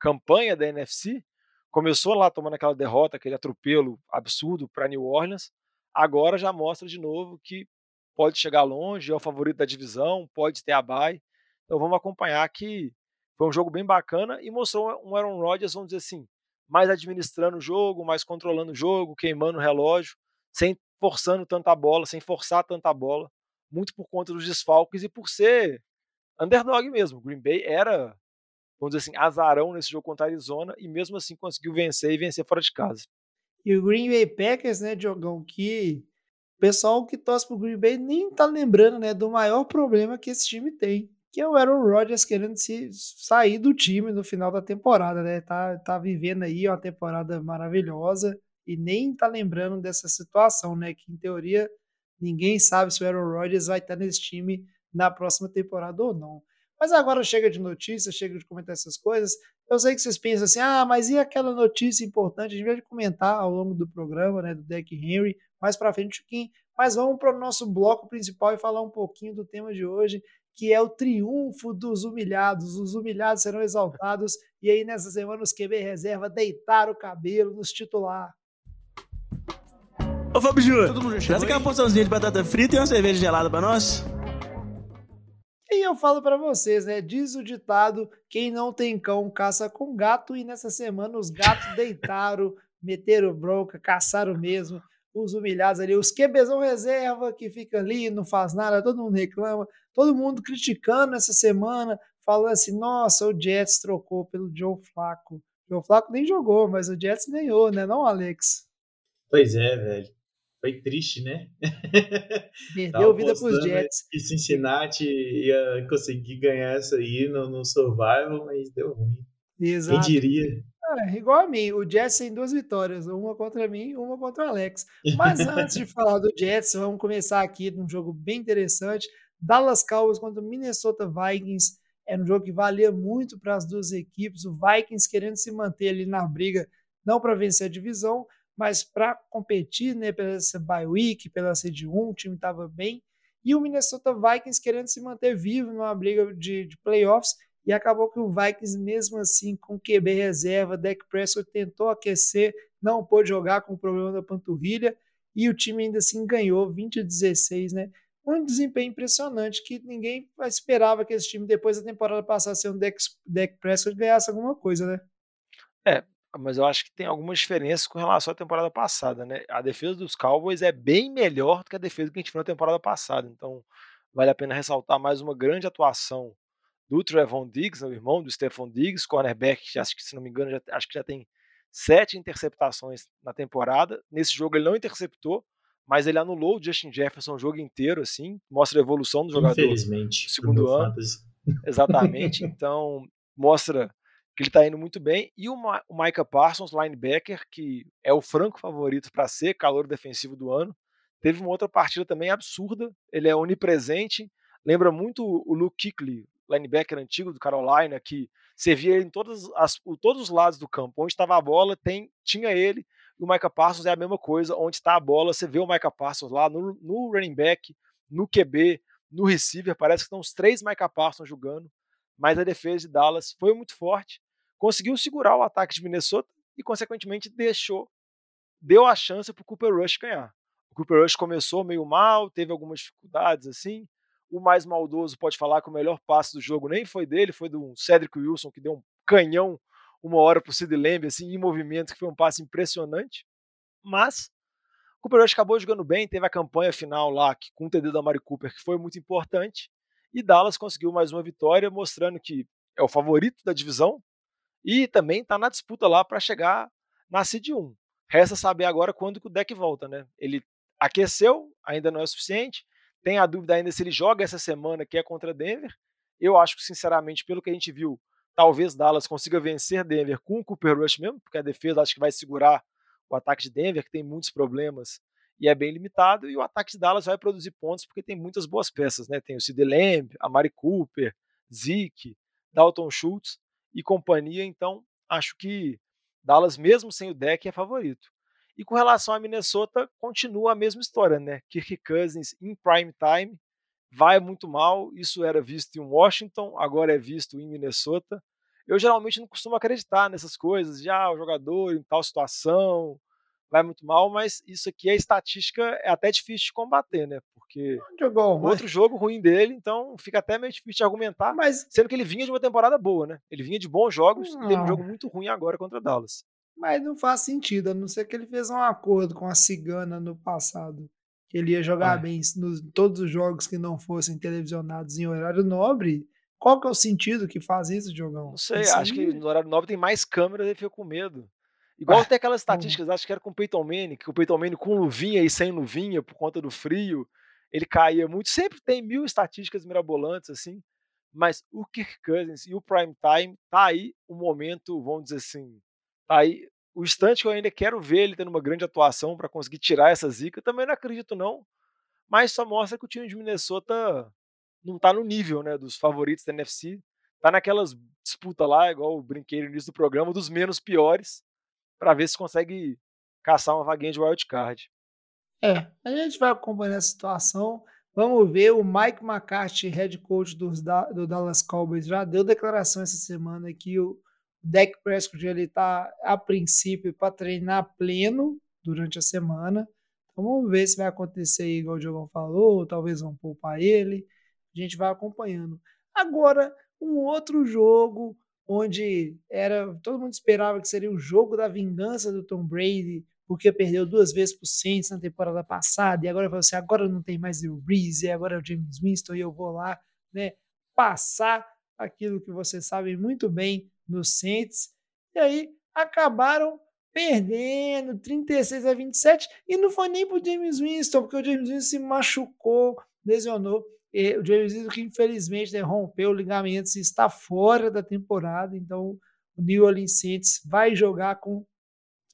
[0.00, 1.22] campanha da NFC.
[1.70, 5.52] Começou lá tomando aquela derrota, aquele atropelo absurdo para New Orleans.
[5.92, 7.68] Agora já mostra de novo que
[8.16, 11.22] pode chegar longe, é o favorito da divisão, pode ter a bye.
[11.66, 12.94] Então vamos acompanhar que
[13.36, 16.26] foi um jogo bem bacana e mostrou um Aaron Rodgers, vamos dizer assim,
[16.68, 20.16] mais administrando o jogo, mais controlando o jogo, queimando o relógio,
[20.52, 23.30] sem forçando tanta bola, sem forçar tanta bola,
[23.70, 25.82] muito por conta dos desfalques e por ser
[26.40, 27.20] underdog mesmo.
[27.20, 28.16] Green Bay era,
[28.78, 32.18] vamos dizer assim, azarão nesse jogo contra a Arizona e mesmo assim conseguiu vencer e
[32.18, 33.04] vencer fora de casa.
[33.64, 36.04] E o Green Bay Packers, né, Diogão, que
[36.56, 40.30] o pessoal que torce pro Green Bay nem tá lembrando, né, do maior problema que
[40.30, 44.52] esse time tem, que é o Aaron Rodgers querendo se sair do time no final
[44.52, 45.40] da temporada, né?
[45.40, 50.94] Tá, tá vivendo aí uma temporada maravilhosa e nem tá lembrando dessa situação, né?
[50.94, 51.68] Que em teoria
[52.20, 56.40] ninguém sabe se o Aaron Rodgers vai estar nesse time na próxima temporada ou não.
[56.78, 59.32] Mas agora chega de notícias, chega de comentar essas coisas.
[59.68, 62.54] Eu sei que vocês pensam assim, ah, mas e aquela notícia importante?
[62.54, 66.20] A gente vai comentar ao longo do programa, né, do Deck Henry, mais para frente
[66.20, 66.50] um pouquinho.
[66.78, 70.22] Mas vamos para o nosso bloco principal e falar um pouquinho do tema de hoje,
[70.54, 72.76] que é o triunfo dos humilhados.
[72.76, 74.34] Os humilhados serão exaltados.
[74.62, 78.32] E aí, nessa semana, os QB reserva deitaram o cabelo nos titular.
[80.34, 84.04] Ô, Fábio Júnior, traz aquela porçãozinha de batata frita e uma cerveja gelada para nós.
[85.70, 87.00] E eu falo para vocês, né?
[87.00, 90.36] Diz o ditado: quem não tem cão caça com gato.
[90.36, 94.80] E nessa semana os gatos deitaram, meteram bronca, caçaram mesmo.
[95.14, 99.66] Os humilhados ali, os QBzão reserva que fica ali, não faz nada, todo mundo reclama,
[99.92, 105.36] todo mundo criticando essa semana, falando assim: nossa, o Jets trocou pelo Joe Flaco.
[105.36, 108.66] O Joe Flaco nem jogou, mas o Jets ganhou, né, não, Alex?
[109.30, 110.14] Pois é, velho
[110.64, 111.46] foi triste, né?
[112.74, 114.08] Perdeu vida para os Jets.
[114.10, 119.14] Que Cincinnati ia conseguir ganhar essa aí no, no Survival, mas deu ruim.
[119.60, 120.00] Exato.
[120.00, 120.64] Quem diria?
[120.90, 124.44] É, igual a mim, o Jets tem duas vitórias, uma contra mim e uma contra
[124.44, 124.86] o Alex.
[125.16, 129.08] Mas antes de falar do Jets, vamos começar aqui num jogo bem interessante.
[129.40, 131.78] Dallas Cowboys contra o Minnesota Vikings.
[132.06, 134.44] Era um jogo que valia muito para as duas equipes.
[134.44, 136.68] O Vikings querendo se manter ali na briga,
[137.04, 141.90] não para vencer a divisão, mas para competir né, pela bye week, pela seed 1,
[141.90, 143.02] o time estava bem.
[143.44, 147.34] E o Minnesota Vikings querendo se manter vivo numa briga de, de playoffs.
[147.66, 153.04] E acabou que o Vikings, mesmo assim, com QB reserva, Dak Prescott tentou aquecer, não
[153.04, 154.96] pôde jogar com o problema da panturrilha.
[155.34, 157.90] E o time ainda assim ganhou 20 a 16, né?
[158.26, 162.78] Um desempenho impressionante que ninguém esperava que esse time, depois da temporada passada, ser um
[162.78, 162.96] Dak,
[163.26, 165.00] Dak Prescott, ganhasse alguma coisa, né?
[165.86, 166.04] É,
[166.38, 169.44] mas eu acho que tem algumas diferenças com relação à temporada passada, né?
[169.48, 172.40] A defesa dos Cowboys é bem melhor do que a defesa que a gente viu
[172.40, 173.28] na temporada passada.
[173.28, 173.64] Então,
[174.12, 176.34] vale a pena ressaltar mais uma grande atuação
[176.88, 180.30] do Trevon Diggs, o irmão do Stephon Diggs, cornerback, que acho que, se não me
[180.30, 181.26] engano, já, acho que já tem
[181.72, 184.02] sete interceptações na temporada.
[184.10, 185.44] Nesse jogo ele não interceptou,
[185.86, 189.60] mas ele anulou o Justin Jefferson o jogo inteiro, assim, mostra a evolução do jogador.
[189.60, 190.30] Infelizmente.
[190.30, 190.90] Segundo ano.
[190.90, 191.18] Fantasy.
[191.66, 192.44] Exatamente.
[192.54, 193.92] Então, mostra
[194.36, 198.12] que ele está indo muito bem, e o, Ma o Micah Parsons, linebacker, que é
[198.12, 200.74] o franco favorito para ser calor defensivo do ano,
[201.20, 204.30] teve uma outra partida também absurda, ele é onipresente,
[204.64, 209.50] lembra muito o Luke Kuechly, linebacker antigo do Carolina, que você via ele em todas
[209.56, 212.86] as, todos os lados do campo, onde estava a bola, tem, tinha ele,
[213.18, 215.66] e o Micah Parsons é a mesma coisa, onde está a bola, você vê o
[215.66, 217.74] Micah Parsons lá no, no running back,
[218.10, 221.70] no QB, no receiver, parece que estão os três Micah Parsons jogando,
[222.18, 224.20] mas a defesa de Dallas foi muito forte,
[224.58, 227.90] conseguiu segurar o ataque de Minnesota e, consequentemente, deixou,
[228.60, 230.32] deu a chance para o Cooper Rush ganhar.
[230.70, 233.86] O Cooper Rush começou meio mal, teve algumas dificuldades assim.
[234.34, 237.48] O mais maldoso pode falar que o melhor passe do jogo nem foi dele, foi
[237.48, 239.60] do Cedric Wilson, que deu um canhão
[240.02, 243.24] uma hora para o Sid Lamb, assim, em movimento, que foi um passe impressionante.
[243.80, 244.32] Mas
[244.98, 247.92] o Cooper Rush acabou jogando bem, teve a campanha final lá que, com o TD
[247.92, 249.70] da Mari Cooper, que foi muito importante.
[250.12, 252.44] E Dallas conseguiu mais uma vitória, mostrando que
[252.76, 254.02] é o favorito da divisão,
[254.64, 256.68] e também está na disputa lá para chegar
[257.08, 257.72] na Seed 1.
[258.10, 260.04] Resta saber agora quando que o deck volta, né?
[260.18, 260.42] Ele
[260.80, 262.66] aqueceu, ainda não é suficiente.
[263.04, 265.72] Tem a dúvida ainda se ele joga essa semana, que é contra Denver.
[266.18, 268.00] Eu acho que, sinceramente, pelo que a gente viu,
[268.34, 272.00] talvez Dallas consiga vencer Denver com o Cooper Rush mesmo, porque a defesa acho que
[272.00, 272.64] vai segurar
[273.10, 275.00] o ataque de Denver, que tem muitos problemas
[275.38, 278.46] e é bem limitado, e o ataque de Dallas vai produzir pontos porque tem muitas
[278.46, 279.20] boas peças, né?
[279.20, 281.14] Tem o Sid Lamb, a Mari Cooper,
[281.52, 282.16] Zeke,
[282.52, 283.38] Dalton Schultz
[283.74, 285.78] e companhia, então acho que
[286.22, 288.13] Dallas, mesmo sem o deck, é favorito.
[288.56, 291.40] E com relação a Minnesota, continua a mesma história, né?
[291.48, 293.36] Kirk Cousins em prime time
[293.92, 294.90] vai muito mal.
[294.94, 298.22] Isso era visto em Washington, agora é visto em Minnesota.
[298.66, 302.98] Eu geralmente não costumo acreditar nessas coisas, já ah, o jogador em tal situação,
[303.50, 307.20] vai muito mal, mas isso aqui, a estatística é até difícil de combater, né?
[307.34, 311.66] Porque jogou, outro jogo ruim dele, então fica até meio difícil de argumentar, mas...
[311.70, 313.20] sendo que ele vinha de uma temporada boa, né?
[313.30, 314.44] Ele vinha de bons jogos não.
[314.44, 316.24] e teve um jogo muito ruim agora contra Dallas.
[316.56, 319.98] Mas não faz sentido, a não ser que ele fez um acordo com a Cigana
[319.98, 320.88] no passado,
[321.28, 322.02] que ele ia jogar é.
[322.02, 326.08] bem nos todos os jogos que não fossem televisionados em horário nobre.
[326.38, 328.30] Qual que é o sentido que faz isso, Diogão?
[328.30, 331.28] Não sei, acho que no horário nobre tem mais câmeras e fica com medo.
[331.78, 334.38] Igual ah, tem aquelas estatísticas, acho que era com o Peyton Manning, que o Peyton
[334.38, 337.08] Manning com luvinha e sem luvinha por conta do frio,
[337.50, 338.28] ele caía muito.
[338.28, 340.62] Sempre tem mil estatísticas mirabolantes, assim,
[341.12, 345.60] mas o Kirk Cousins e o Prime Time tá aí o momento, vamos dizer assim,
[346.08, 349.58] aí o instante que eu ainda quero ver ele tendo uma grande atuação para conseguir
[349.58, 351.46] tirar essa zica, também não acredito não,
[352.08, 354.12] mas só mostra que o time de Minnesota
[354.64, 356.80] não está no nível, né, dos favoritos da NFC,
[357.20, 357.74] tá naquelas
[358.04, 361.22] disputa lá, igual eu brinquei no início do programa, dos menos piores,
[361.78, 362.78] para ver se consegue
[363.22, 364.70] caçar uma vaguinha de wild card.
[365.42, 367.64] É, a gente vai acompanhar a situação.
[367.94, 370.50] Vamos ver, o Mike McCarthy, head coach do
[371.06, 373.98] Dallas Cowboys, já deu declaração essa semana que o
[374.44, 379.66] Dak Prescott ele está a princípio para treinar pleno durante a semana.
[380.12, 384.06] Então vamos ver se vai acontecer igual o Diogão falou, talvez vão poupar ele.
[384.56, 385.60] A gente vai acompanhando.
[385.94, 388.16] Agora, um outro jogo
[388.46, 393.52] onde era todo mundo esperava que seria o jogo da vingança do Tom Brady porque
[393.52, 397.02] perdeu duas vezes para o Saints na temporada passada, e agora você assim, agora não
[397.02, 399.80] tem mais o Breeze, agora é o James Winston, e eu vou lá,
[400.12, 400.32] né,
[400.74, 401.46] passar
[401.78, 404.70] aquilo que vocês sabem muito bem no Saints,
[405.14, 406.60] e aí acabaram
[406.92, 411.48] perdendo 36 a 27, e não foi nem para o James Winston, porque o James
[411.48, 416.80] Winston se machucou, lesionou, e o James Winston que infelizmente né, rompeu o ligamento e
[416.80, 418.98] está fora da temporada, então
[419.36, 421.44] o New Orleans Saints vai jogar com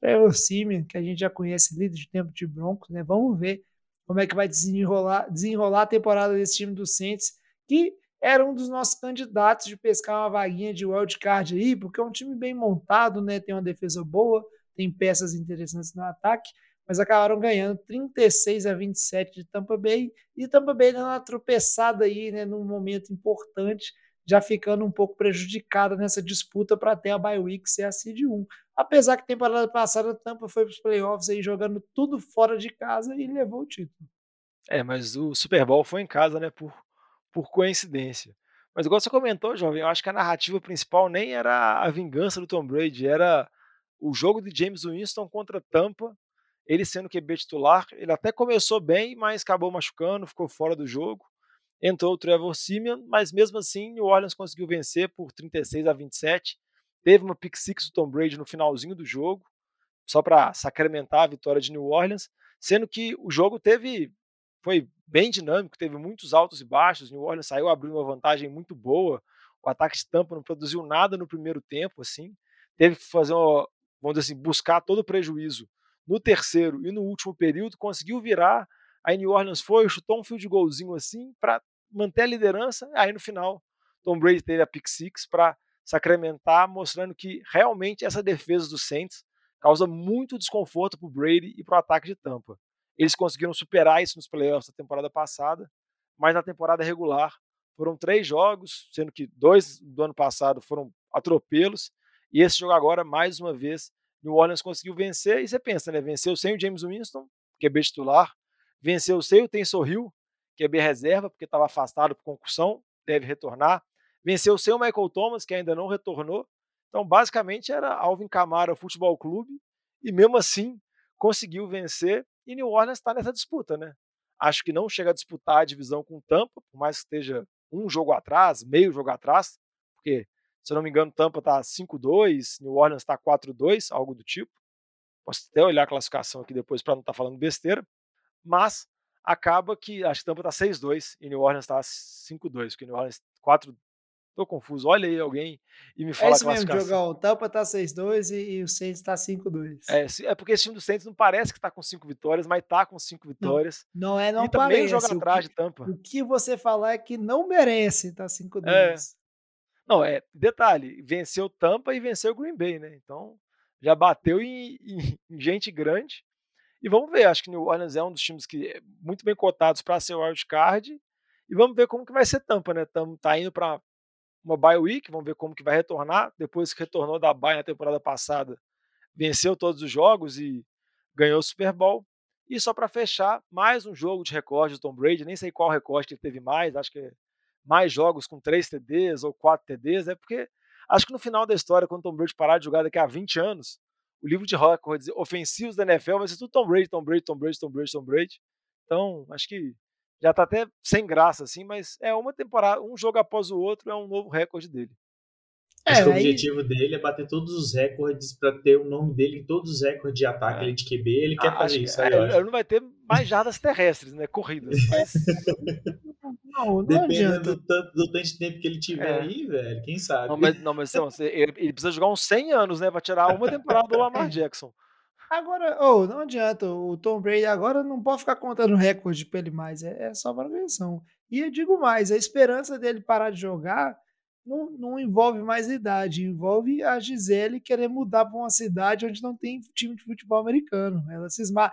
[0.00, 3.02] Trevor Simeon, que a gente já conhece, líder de tempo de Broncos, né?
[3.02, 3.62] Vamos ver
[4.06, 7.34] como é que vai desenrolar, desenrolar a temporada desse time do Saints,
[7.68, 12.04] que era um dos nossos candidatos de pescar uma vaguinha de wildcard aí, porque é
[12.04, 13.40] um time bem montado, né?
[13.40, 14.44] Tem uma defesa boa,
[14.76, 16.50] tem peças interessantes no ataque,
[16.86, 22.04] mas acabaram ganhando 36 a 27 de Tampa Bay, e Tampa Bay dando uma tropeçada
[22.04, 23.92] aí, né, num momento importante,
[24.26, 28.24] já ficando um pouco prejudicada nessa disputa para ter a bye week ser a seed
[28.24, 28.46] 1.
[28.76, 33.14] Apesar que temporada passada Tampa foi para os playoffs aí jogando tudo fora de casa
[33.14, 34.08] e levou o título.
[34.68, 36.72] É, mas o Super Bowl foi em casa, né, por,
[37.32, 38.34] por coincidência.
[38.74, 42.40] Mas igual você comentou, jovem, eu acho que a narrativa principal nem era a vingança
[42.40, 43.50] do Tom Brady, era
[43.98, 46.16] o jogo de James Winston contra Tampa,
[46.66, 47.86] ele sendo QB titular.
[47.92, 51.24] Ele até começou bem, mas acabou machucando, ficou fora do jogo.
[51.82, 56.58] Entrou o Trevor Simeon, mas mesmo assim o Orleans conseguiu vencer por 36 a 27
[57.02, 59.44] Teve uma pick six do Tom Brady no finalzinho do jogo,
[60.06, 62.28] só para sacramentar a vitória de New Orleans,
[62.58, 64.12] sendo que o jogo teve
[64.62, 67.11] foi bem dinâmico, teve muitos altos e baixos.
[67.11, 69.22] New Orleans saiu abrindo uma vantagem muito boa.
[69.62, 72.34] O ataque de Tampa não produziu nada no primeiro tempo, assim.
[72.76, 73.68] Teve que fazer uma,
[74.00, 75.68] vamos dizer assim, buscar todo o prejuízo
[76.06, 78.66] no terceiro e no último período, conseguiu virar.
[79.04, 82.90] Aí New Orleans foi, chutou um fio de golzinho assim para manter a liderança.
[82.94, 83.62] Aí no final,
[84.02, 89.24] Tom Brady teve a pick six para sacramentar, mostrando que realmente essa defesa do Saints
[89.61, 92.58] causa muito desconforto para o Brady e para o ataque de Tampa.
[93.01, 95.70] Eles conseguiram superar isso nos playoffs da temporada passada,
[96.18, 97.34] mas na temporada regular
[97.76, 101.90] foram três jogos, sendo que dois do ano passado foram atropelos,
[102.32, 103.90] e esse jogo agora, mais uma vez,
[104.22, 106.01] New Orleans conseguiu vencer, e você pensa, né?
[106.01, 107.26] Venceu sem o James Winston,
[107.59, 108.34] que é titular,
[108.82, 110.12] venceu sem o Tensor Hill,
[110.55, 113.82] que é B reserva, porque estava afastado por concussão, deve retornar,
[114.24, 116.46] Venceu sem o Michael Thomas, que ainda não retornou.
[116.88, 119.51] Então, basicamente, era Alvin Kamara Futebol Clube,
[120.03, 120.80] e mesmo assim
[121.16, 122.26] conseguiu vencer.
[122.47, 123.95] E New Orleans está nessa disputa, né?
[124.38, 127.88] Acho que não chega a disputar a divisão com Tampa, por mais que esteja um
[127.88, 129.59] jogo atrás, meio jogo atrás,
[129.95, 130.26] porque,
[130.62, 134.51] se eu não me engano, Tampa está 5-2, New Orleans está 4-2, algo do tipo.
[135.24, 137.86] Posso até olhar a classificação aqui depois para não estar tá falando besteira.
[138.43, 138.88] Mas
[139.22, 143.20] acaba que acho que Tampa está 6-2 e New Orleans está 5-2, porque New Orleans
[143.43, 143.76] 4
[144.41, 144.88] Tô confuso.
[144.88, 145.61] Olha aí alguém
[145.95, 147.11] e me é fala é isso mesmo, Diogão.
[147.11, 149.80] O Tampa tá 6-2 e, e, o Saints tá 5-2.
[149.91, 152.64] É, é porque esse time do Saints não parece que tá com 5 vitórias, mas
[152.66, 153.84] tá com 5 vitórias.
[153.95, 154.72] Não, não é, não e parece.
[154.72, 155.84] também joga atrás de Tampa.
[155.84, 158.66] O que você falar é que não merece tá 5-2.
[158.66, 158.95] É.
[159.86, 162.95] Não, é, detalhe, venceu Tampa e venceu o Green Bay, né?
[162.95, 163.36] Então,
[163.82, 166.24] já bateu em, em, em gente grande.
[166.82, 169.36] E vamos ver, acho que New Orleans é um dos times que é muito bem
[169.36, 170.99] cotados para ser wild card.
[171.51, 172.84] E vamos ver como que vai ser Tampa, né?
[172.86, 173.82] Tam, tá indo para
[174.45, 176.32] uma bye week, vamos ver como que vai retornar.
[176.38, 178.61] Depois que retornou da bye na temporada passada,
[179.14, 180.64] venceu todos os jogos e
[181.14, 182.07] ganhou o Super Bowl.
[182.49, 185.70] E só para fechar, mais um jogo de recorde do Tom Brady, nem sei qual
[185.70, 187.12] recorde que ele teve mais, acho que
[187.64, 190.49] mais jogos com 3 TDs ou 4 TDs, é porque
[190.88, 193.07] acho que no final da história, quando o Tom Brady parar de jogar daqui a
[193.07, 193.78] 20 anos,
[194.22, 197.36] o livro de recordes ofensivos da NFL vai ser tudo Tom Brady, Tom Brady, Tom
[197.36, 198.41] Brady, Tom Brady, Tom Brady.
[198.84, 199.74] Então, acho que
[200.22, 203.90] já tá até sem graça, assim, mas é uma temporada, um jogo após o outro
[203.90, 204.90] é um novo recorde dele.
[205.86, 208.84] Acho É, que o aí- objetivo dele é bater todos os recordes pra ter o
[208.84, 210.62] nome dele em todos os recordes de ataque É.
[210.64, 211.10] ali de QB.
[211.10, 212.36] Ele quer Ah, fazer acho que- isso aí, é, acho.
[212.36, 214.26] ele não vai ter mais jardas terrestres, né?
[214.26, 214.70] Corridas.
[214.90, 215.12] Mas
[216.44, 217.54] Não, não Dependendo adianta.
[217.56, 219.20] do tanto, do tanto de tempo que ele tiver É.
[219.22, 220.28] aí, velho, quem sabe.
[220.28, 222.90] Não, mas, não, mas não, você- ele, ele precisa jogar uns 100 anos, né?
[222.90, 224.70] Pra tirar uma temporada do Lamar Jackson.
[225.30, 226.66] Agora, oh, não adianta.
[226.66, 229.84] O Tom Brady agora não pode ficar contando recorde pra ele mais.
[229.84, 231.00] É, é só progressão.
[231.30, 233.96] E eu digo mais: a esperança dele parar de jogar
[234.44, 239.36] não, não envolve mais idade, envolve a Gisele querer mudar pra uma cidade onde não
[239.36, 241.04] tem time de futebol americano.
[241.08, 241.70] Ela se esma...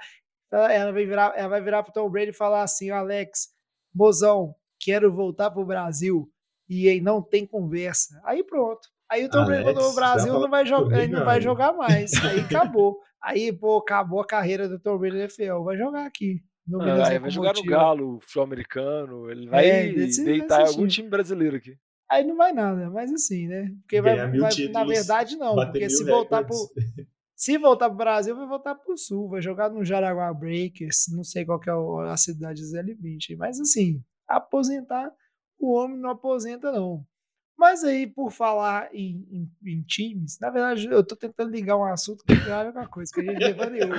[0.51, 3.49] ela, vai virar, ela vai virar pro Tom Brady e falar assim: Alex,
[3.91, 6.31] mozão, quero voltar pro Brasil.
[6.69, 8.21] E aí não tem conversa.
[8.23, 8.87] Aí pronto.
[9.09, 11.73] Aí o Tom Brady Alex, voltou pro Brasil, dá não vai, jogar, não vai jogar
[11.73, 12.13] mais.
[12.23, 12.99] Aí acabou.
[13.21, 15.63] Aí, pô, acabou a carreira do Tom Brady na NFL.
[15.63, 16.41] Vai jogar aqui.
[16.67, 17.63] No Minas Ah, aí vai jogar no.
[17.63, 19.29] Galo, futebol americano.
[19.31, 21.09] Ele vai É, desse- deitar em desse algum time.
[21.09, 21.77] brasileiro aqui.
[22.09, 23.69] Aí não vai nada, mas assim, né?
[23.81, 25.55] Porque vai, vai- títulos, na verdade, não.
[25.55, 26.55] Porque se voltar pro.
[27.39, 31.45] Se voltar pro Brasil, vai voltar pro sul, vai jogar no Jaraguá Breakers, não sei
[31.45, 31.73] qual que é
[32.09, 33.35] a cidade do ZL20.
[33.37, 35.11] Mas assim, aposentar,
[35.59, 37.05] o homem não aposenta, não.
[37.57, 41.85] Mas aí, por falar em, em- em times, na verdade, eu tô tentando ligar um
[41.85, 43.89] assunto que a ver com a coisa que a gente devaneou.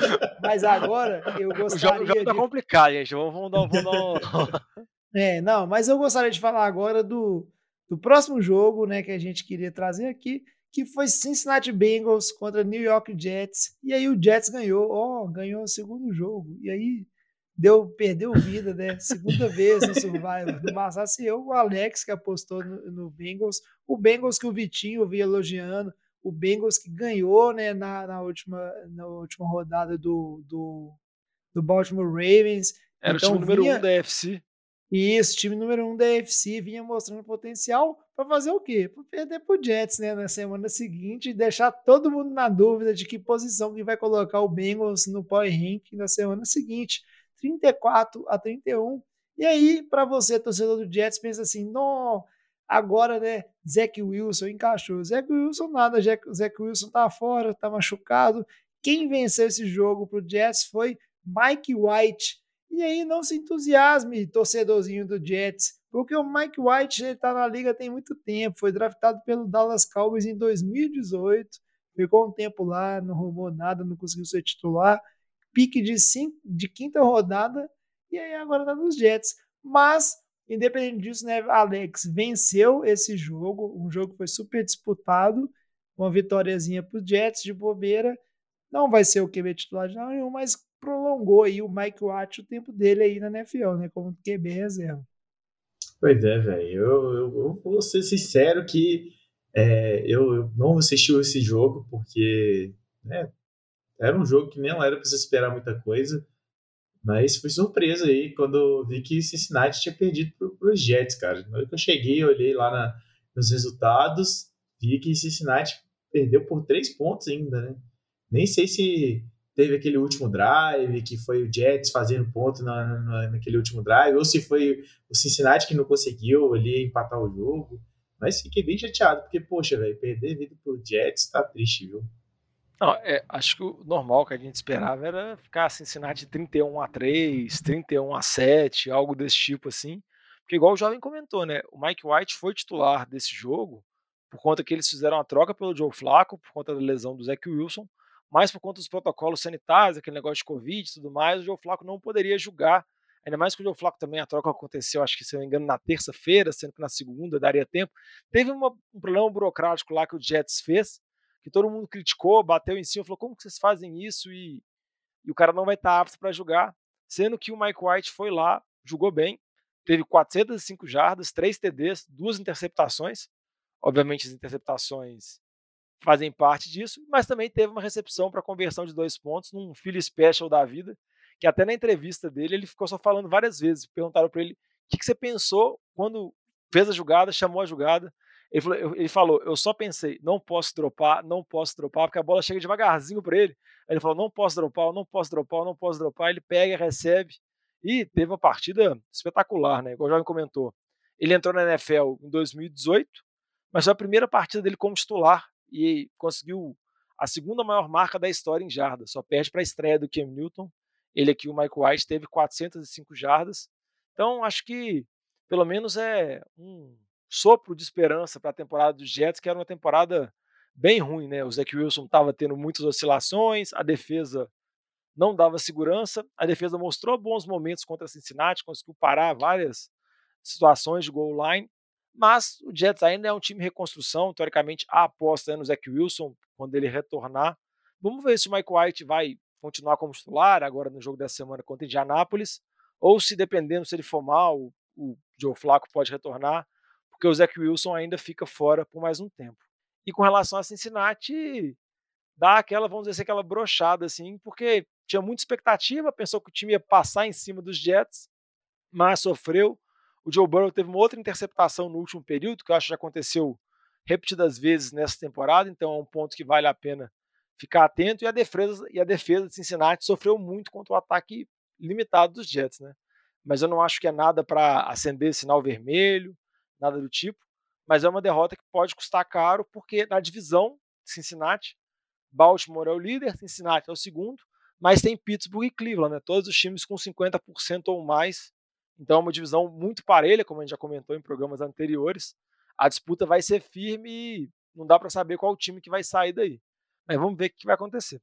[0.40, 3.14] Mas agora, eu O jogo, o gostaria jogo tá de complicado, gente.
[3.14, 4.14] Vamos, dar, vamos dar um...
[5.18, 7.48] é, não, mas eu gostaria de falar agora do,
[7.90, 10.42] do próximo jogo, né, que a gente queria trazer aqui,
[10.72, 13.76] que foi Cincinnati Bengals contra New York Jets.
[13.82, 16.56] E aí o Jets ganhou, ó, ganhou o segundo jogo.
[16.61, 17.06] E aí
[17.59, 18.98] deu, perdeu vida, né?
[19.00, 20.62] Segunda vez no Survivor.
[20.62, 25.06] No passasse eu, o Alex que apostou no, no Bengals, o Bengals que o Vitinho
[25.09, 25.92] vinha elogiando,
[26.22, 30.92] o Bengals que ganhou, né, na, na última na última rodada do, do,
[31.54, 32.72] do Baltimore Ravens.
[33.02, 34.42] Era Então o time número vinha- um da UFC.
[34.90, 38.88] E esse time número um da AFC vinha mostrando potencial para fazer o quê?
[38.88, 43.04] Para perder pro Jets, né, na semana seguinte e deixar todo mundo na dúvida de
[43.04, 47.02] que posição que vai colocar o Bengals no Power Ranking na semana seguinte,
[47.41, 49.03] 34 a 31.
[49.36, 52.24] E aí, para você, torcedor do Jets, pensa assim: "Não,
[52.66, 55.03] agora, né, Zach Wilson encaixou.
[55.05, 58.47] Zach Wilson nada, Zach Wilson tá fora, tá machucado.
[58.82, 62.39] Quem venceu esse jogo pro Jets foi Mike White.
[62.70, 67.47] E aí não se entusiasme, torcedorzinho do Jets, porque o Mike White ele tá na
[67.47, 71.49] liga tem muito tempo, foi draftado pelo Dallas Cowboys em 2018,
[71.97, 75.01] ficou um tempo lá, não arrumou nada, não conseguiu ser titular,
[75.59, 77.68] pique de, cinco, de quinta rodada,
[78.12, 79.34] e aí agora tá nos Jets.
[79.61, 80.14] Mas,
[80.48, 85.50] independente disso, né, Alex venceu esse jogo, um jogo que foi super disputado,
[85.96, 88.16] uma vitóriazinha pro Jets de bobeira,
[88.70, 92.46] não vai ser o QB titular de nenhum, mas prolongou aí o Mike Watt o
[92.46, 93.88] tempo dele aí na NFL, né?
[93.88, 95.04] Como QB reserva.
[96.00, 96.68] Pois é, velho.
[96.68, 99.09] Eu, eu, eu vou ser sincero que
[99.52, 103.32] é, eu, eu não assisti esse jogo porque né,
[104.01, 106.24] era um jogo que não era para se esperar muita coisa.
[107.03, 111.46] Mas fui surpresa aí quando vi que Cincinnati tinha perdido para os Jets, cara.
[111.49, 112.94] Na hora que eu cheguei, olhei lá na,
[113.34, 115.74] nos resultados, vi que Cincinnati
[116.12, 117.76] perdeu por três pontos ainda, né?
[118.30, 119.24] Nem sei se
[119.55, 124.16] teve aquele último drive, que foi o Jets fazendo ponto na, na, naquele último drive,
[124.16, 127.80] ou se foi o Cincinnati que não conseguiu ali empatar o jogo.
[128.20, 132.05] Mas fiquei bem chateado, porque, poxa, velho, perder vida pro Jets tá triste, viu?
[132.81, 136.87] Não, é, acho que o normal que a gente esperava era ficar Cincinnati 31 a
[136.87, 140.01] 3, 31 a 7, algo desse tipo assim.
[140.43, 141.61] Porque igual o jovem comentou, né?
[141.72, 143.85] O Mike White foi titular desse jogo
[144.31, 147.24] por conta que eles fizeram a troca pelo Joe Flacco, por conta da lesão do
[147.24, 147.89] Zach Wilson,
[148.31, 151.57] mas por conta dos protocolos sanitários, aquele negócio de Covid e tudo mais, o Joe
[151.62, 152.87] Flacco não poderia jogar.
[153.26, 155.47] Ainda mais que o Joe Flacco também, a troca aconteceu, acho que se não me
[155.47, 157.93] engano, na terça-feira, sendo que na segunda daria tempo.
[158.31, 161.01] Teve uma, um problema burocrático lá que o Jets fez,
[161.43, 164.32] que todo mundo criticou, bateu em cima, falou: como que vocês fazem isso?
[164.32, 164.62] E,
[165.24, 166.74] e o cara não vai estar apto para jogar.
[167.07, 169.41] Sendo que o Mike White foi lá, jogou bem,
[169.84, 173.28] teve 405 jardas, 3 TDs, duas interceptações.
[173.80, 175.41] Obviamente, as interceptações
[176.03, 180.01] fazem parte disso, mas também teve uma recepção para conversão de dois pontos num Philly
[180.01, 180.97] Special da vida,
[181.41, 183.86] que até na entrevista dele ele ficou só falando várias vezes.
[183.86, 184.57] Perguntaram para ele o
[184.91, 186.34] que, que, você pensou quando
[186.72, 188.12] fez a jogada, chamou a jogada.
[188.51, 192.22] Ele falou, ele falou, eu só pensei, não posso dropar, não posso dropar, porque a
[192.22, 193.57] bola chega devagarzinho para ele.
[193.86, 196.30] Aí ele falou, não posso dropar, não posso dropar, não posso dropar.
[196.30, 197.34] Ele pega, recebe
[197.82, 199.92] e teve uma partida espetacular, né?
[199.92, 200.74] Igual o Jovem comentou.
[201.18, 203.09] Ele entrou na NFL em 2018,
[203.72, 206.76] mas foi a primeira partida dele como titular e conseguiu
[207.18, 209.11] a segunda maior marca da história em jardas.
[209.11, 210.70] Só perde para a estreia do Cam Newton.
[211.14, 213.68] Ele aqui, o Mike White, teve 405 jardas.
[214.12, 215.05] Então, acho que
[215.49, 216.96] pelo menos é um,
[217.29, 220.33] sopro de esperança para a temporada dos Jets, que era uma temporada
[220.74, 221.45] bem ruim, né?
[221.45, 224.51] O Zach Wilson estava tendo muitas oscilações, a defesa
[225.16, 229.91] não dava segurança, a defesa mostrou bons momentos contra a Cincinnati, conseguiu parar várias
[230.43, 231.68] situações de goal line,
[232.14, 235.91] mas o Jets ainda é um time em reconstrução, teoricamente a aposta é no Zach
[235.91, 237.59] Wilson quando ele retornar.
[238.01, 241.64] Vamos ver se o Mike White vai continuar como titular agora no jogo dessa semana
[241.64, 242.61] contra Indianápolis,
[243.01, 246.66] ou se dependendo se ele for mal, o Joe Flacco pode retornar,
[247.19, 249.59] porque o Zach Wilson ainda fica fora por mais um tempo.
[250.07, 251.77] E com relação a Cincinnati,
[252.37, 256.53] dá aquela, vamos dizer assim, aquela brochada, assim, porque tinha muita expectativa, pensou que o
[256.53, 258.31] time ia passar em cima dos Jets,
[258.93, 259.77] mas sofreu.
[260.25, 262.95] O Joe Burrow teve uma outra interceptação no último período, que eu acho que já
[262.95, 263.59] aconteceu
[264.07, 267.12] repetidas vezes nessa temporada, então é um ponto que vale a pena
[267.59, 268.23] ficar atento.
[268.23, 271.49] E a defesa, e a defesa de Cincinnati sofreu muito contra o ataque
[271.81, 272.95] limitado dos Jets, né?
[273.45, 276.37] Mas eu não acho que é nada para acender sinal vermelho,
[276.81, 277.39] nada do tipo.
[277.87, 281.76] Mas é uma derrota que pode custar caro, porque na divisão Cincinnati,
[282.31, 284.43] Baltimore é o líder, Cincinnati é o segundo,
[284.81, 286.20] mas tem Pittsburgh e Cleveland, né?
[286.24, 288.53] Todos os times com 50% ou mais.
[288.99, 292.37] Então é uma divisão muito parelha, como a gente já comentou em programas anteriores.
[292.76, 296.33] A disputa vai ser firme e não dá para saber qual time que vai sair
[296.33, 296.61] daí.
[297.07, 298.20] Mas vamos ver o que vai acontecer.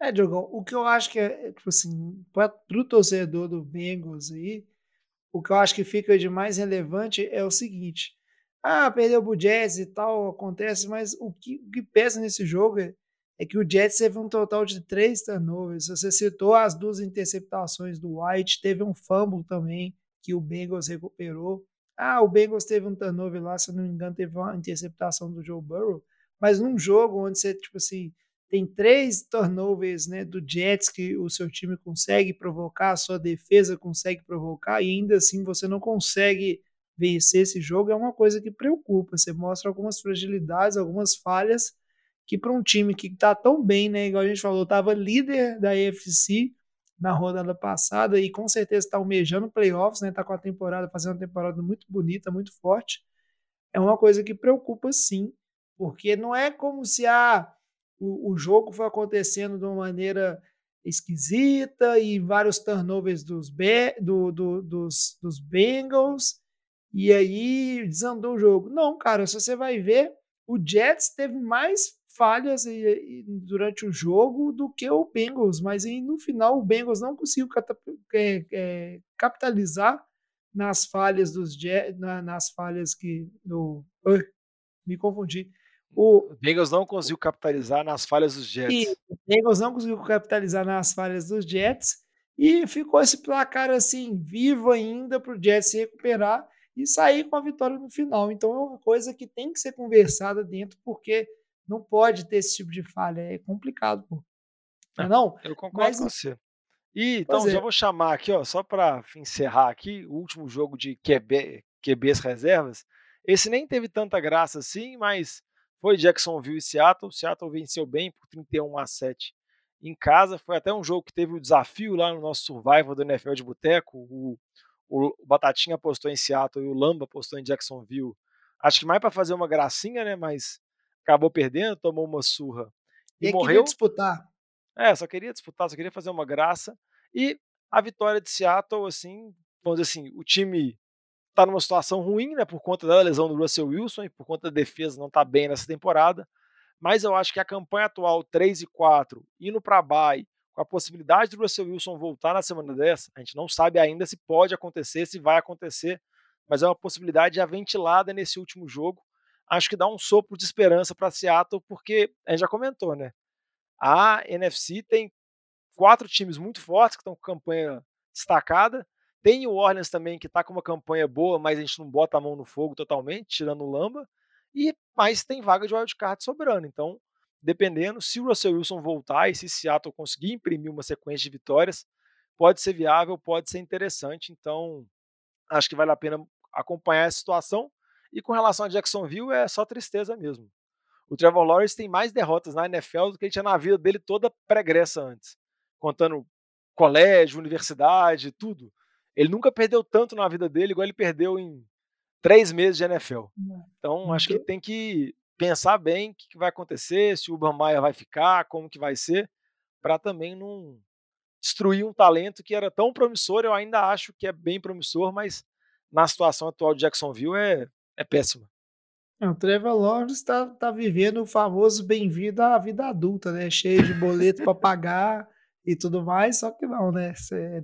[0.00, 4.32] É, Diogão, o que eu acho que é, tipo assim, para o torcedor do Bengals
[4.32, 4.66] aí,
[5.32, 8.12] o que eu acho que fica de mais relevante é o seguinte:
[8.62, 12.78] ah, perdeu o Jets e tal, acontece, mas o que, o que pesa nesse jogo
[12.78, 12.94] é,
[13.38, 15.88] é que o Jets teve um total de três turnovers.
[15.88, 21.64] Você citou as duas interceptações do White, teve um fumble também que o Bengals recuperou.
[21.96, 25.30] Ah, o Bengals teve um turnover lá, se eu não me engano, teve uma interceptação
[25.32, 26.02] do Joe Burrow.
[26.40, 28.12] Mas num jogo onde você, tipo assim,
[28.52, 33.78] tem três turnovers né, do Jets que o seu time consegue provocar, a sua defesa
[33.78, 36.60] consegue provocar, e ainda assim você não consegue
[36.94, 39.16] vencer esse jogo, é uma coisa que preocupa.
[39.16, 41.72] Você mostra algumas fragilidades, algumas falhas,
[42.26, 45.58] que para um time que está tão bem, né, igual a gente falou, estava líder
[45.58, 46.54] da AFC
[47.00, 51.12] na rodada passada e com certeza está almejando playoffs, né, está com a temporada, fazendo
[51.12, 53.02] uma temporada muito bonita, muito forte.
[53.72, 55.32] É uma coisa que preocupa sim,
[55.74, 57.56] porque não é como se a ah,
[57.98, 60.40] o, o jogo foi acontecendo de uma maneira
[60.84, 66.40] esquisita e vários turnovers dos, be do, do, dos, dos Bengals
[66.92, 68.68] e aí desandou o jogo.
[68.68, 70.12] Não, cara, se você vai ver,
[70.46, 75.84] o Jets teve mais falhas e, e, durante o jogo do que o Bengals, mas
[76.02, 77.48] no final o Bengals não conseguiu
[78.14, 80.04] é, é, capitalizar
[80.54, 83.84] nas falhas dos Jets, na, nas falhas que no,
[84.86, 85.50] me confundi
[85.94, 88.74] o Bengals não conseguiu capitalizar nas falhas dos Jets.
[88.74, 92.02] E o Bengals não conseguiu capitalizar nas falhas dos Jets
[92.38, 97.36] e ficou esse placar assim vivo ainda para o Jets se recuperar e sair com
[97.36, 98.32] a vitória no final.
[98.32, 101.28] Então é uma coisa que tem que ser conversada dentro porque
[101.68, 104.24] não pode ter esse tipo de falha, é complicado, pô.
[104.96, 105.38] Não, é não?
[105.44, 106.36] Eu concordo Mas, com você.
[106.94, 107.50] E então é.
[107.50, 112.20] já vou chamar aqui, ó, só para encerrar aqui, o último jogo de QB, QBs
[112.20, 112.84] reservas.
[113.26, 115.42] Esse nem teve tanta graça assim, mas
[115.82, 117.12] foi Jacksonville e Seattle.
[117.12, 119.34] Seattle venceu bem por 31 a 7
[119.82, 120.38] em casa.
[120.38, 123.34] Foi até um jogo que teve o um desafio lá no nosso Survival do NFL
[123.34, 123.98] de Boteco.
[124.08, 124.38] O,
[124.88, 128.12] o, Batatinha apostou em Seattle e o Lamba apostou em Jacksonville.
[128.62, 130.14] Acho que mais para fazer uma gracinha, né?
[130.14, 130.60] Mas
[131.02, 132.72] acabou perdendo, tomou uma surra
[133.20, 133.48] e, e morreu.
[133.48, 134.28] Queria disputar.
[134.78, 136.78] É, só queria disputar, só queria fazer uma graça.
[137.12, 137.40] E
[137.72, 140.78] a vitória de Seattle, assim, vamos dizer assim, o time
[141.32, 144.50] está numa situação ruim, né, por conta da lesão do Russell Wilson e por conta
[144.50, 146.28] da defesa não tá bem nessa temporada.
[146.78, 150.64] Mas eu acho que a campanha atual 3 e 4, indo para bye, com a
[150.64, 154.54] possibilidade do Russell Wilson voltar na semana dessa, a gente não sabe ainda se pode
[154.54, 156.00] acontecer, se vai acontecer,
[156.46, 159.02] mas é uma possibilidade já ventilada nesse último jogo.
[159.48, 163.12] Acho que dá um sopro de esperança para Seattle, porque a gente já comentou, né?
[163.80, 165.10] A NFC tem
[165.74, 168.86] quatro times muito fortes que estão com campanha destacada
[169.22, 172.16] tem o Orleans também, que está com uma campanha boa, mas a gente não bota
[172.16, 174.08] a mão no fogo totalmente, tirando o Lamba.
[174.54, 176.66] E, mas tem vaga de wildcard sobrando.
[176.66, 177.00] Então,
[177.40, 181.86] dependendo, se o Russell Wilson voltar e se Seattle conseguir imprimir uma sequência de vitórias,
[182.36, 184.32] pode ser viável, pode ser interessante.
[184.32, 184.84] Então,
[185.50, 187.70] acho que vale a pena acompanhar essa situação.
[188.12, 190.50] E com relação a Jacksonville, é só tristeza mesmo.
[191.08, 193.98] O Trevor Lawrence tem mais derrotas na NFL do que ele tinha na vida dele
[193.98, 195.36] toda pregressa antes.
[195.78, 196.26] Contando
[196.74, 198.72] colégio, universidade, tudo.
[199.16, 201.64] Ele nunca perdeu tanto na vida dele igual ele perdeu em
[202.20, 203.24] três meses de NFL.
[203.78, 207.56] Então, acho que ele tem que pensar bem o que vai acontecer, se o Urban
[207.56, 209.28] Meyer vai ficar, como que vai ser,
[209.82, 210.78] para também não
[211.40, 213.44] destruir um talento que era tão promissor.
[213.44, 215.44] Eu ainda acho que é bem promissor, mas
[215.90, 218.48] na situação atual de Jacksonville é é péssima.
[219.20, 223.48] É, o Trevor Lawrence está tá vivendo o famoso bem-vindo à vida adulta, né?
[223.50, 225.28] Cheio de boleto para pagar
[225.64, 227.14] e tudo mais, só que não, né?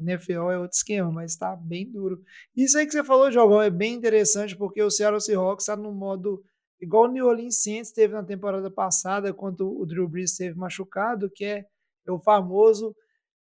[0.01, 2.23] NFL é outro esquema, mas está bem duro.
[2.57, 5.93] Isso aí que você falou, Jogão, é bem interessante porque o Seattle Seahawks está no
[5.93, 6.43] modo
[6.81, 11.29] igual o New Orleans Saints teve na temporada passada, quando o Drew Brees esteve machucado,
[11.29, 11.65] que é,
[12.07, 12.95] é o famoso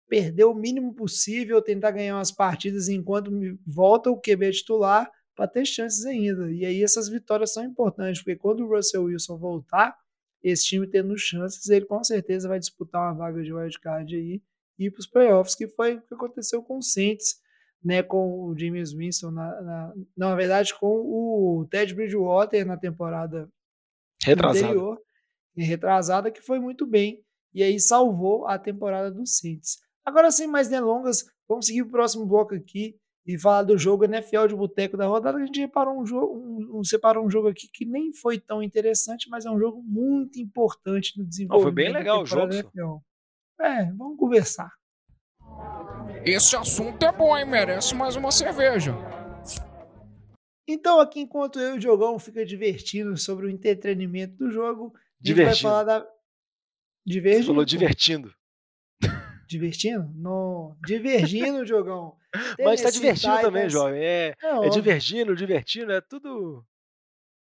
[0.09, 3.32] perder o mínimo possível, tentar ganhar umas partidas enquanto
[3.66, 6.52] volta o QB titular para ter chances ainda.
[6.52, 9.96] E aí essas vitórias são importantes, porque quando o Russell Wilson voltar,
[10.45, 14.42] esse time tendo chances, ele com certeza vai disputar uma vaga de wildcard aí
[14.78, 17.36] e ir para os playoffs, que foi o que aconteceu com o Saints,
[17.82, 23.49] né, com o James Winston, na, na, na verdade com o Ted Bridgewater na temporada
[24.22, 24.66] retrasada.
[24.66, 25.01] anterior,
[25.57, 27.24] retrasada, que foi muito bem,
[27.55, 29.78] e aí salvou a temporada do Saints.
[30.05, 34.46] Agora, sem mais delongas, vamos seguir o próximo bloco aqui, e falar do jogo NFL
[34.48, 37.68] de boteco da rodada, a gente reparou um jogo, um, um, separou um jogo aqui
[37.72, 41.62] que nem foi tão interessante, mas é um jogo muito importante no desenvolvimento.
[41.64, 42.52] foi bem legal o jogo.
[43.60, 44.70] É, vamos conversar.
[46.24, 47.46] Esse assunto é bom, hein?
[47.46, 48.94] Merece mais uma cerveja.
[50.66, 55.50] Então, aqui, enquanto eu e o Jogão fica divertindo sobre o entretenimento do jogo, divertindo.
[55.50, 56.06] a gente vai falar da.
[57.06, 57.44] Divertindo.
[57.44, 58.34] Você falou divertindo.
[59.46, 60.10] Divertindo?
[60.14, 60.74] No...
[60.86, 62.16] Divergindo, Jogão.
[62.62, 63.41] Mas tá divertindo Titans.
[63.43, 64.03] também, jovem.
[64.03, 66.64] É, é, é divergindo, divertindo, é tudo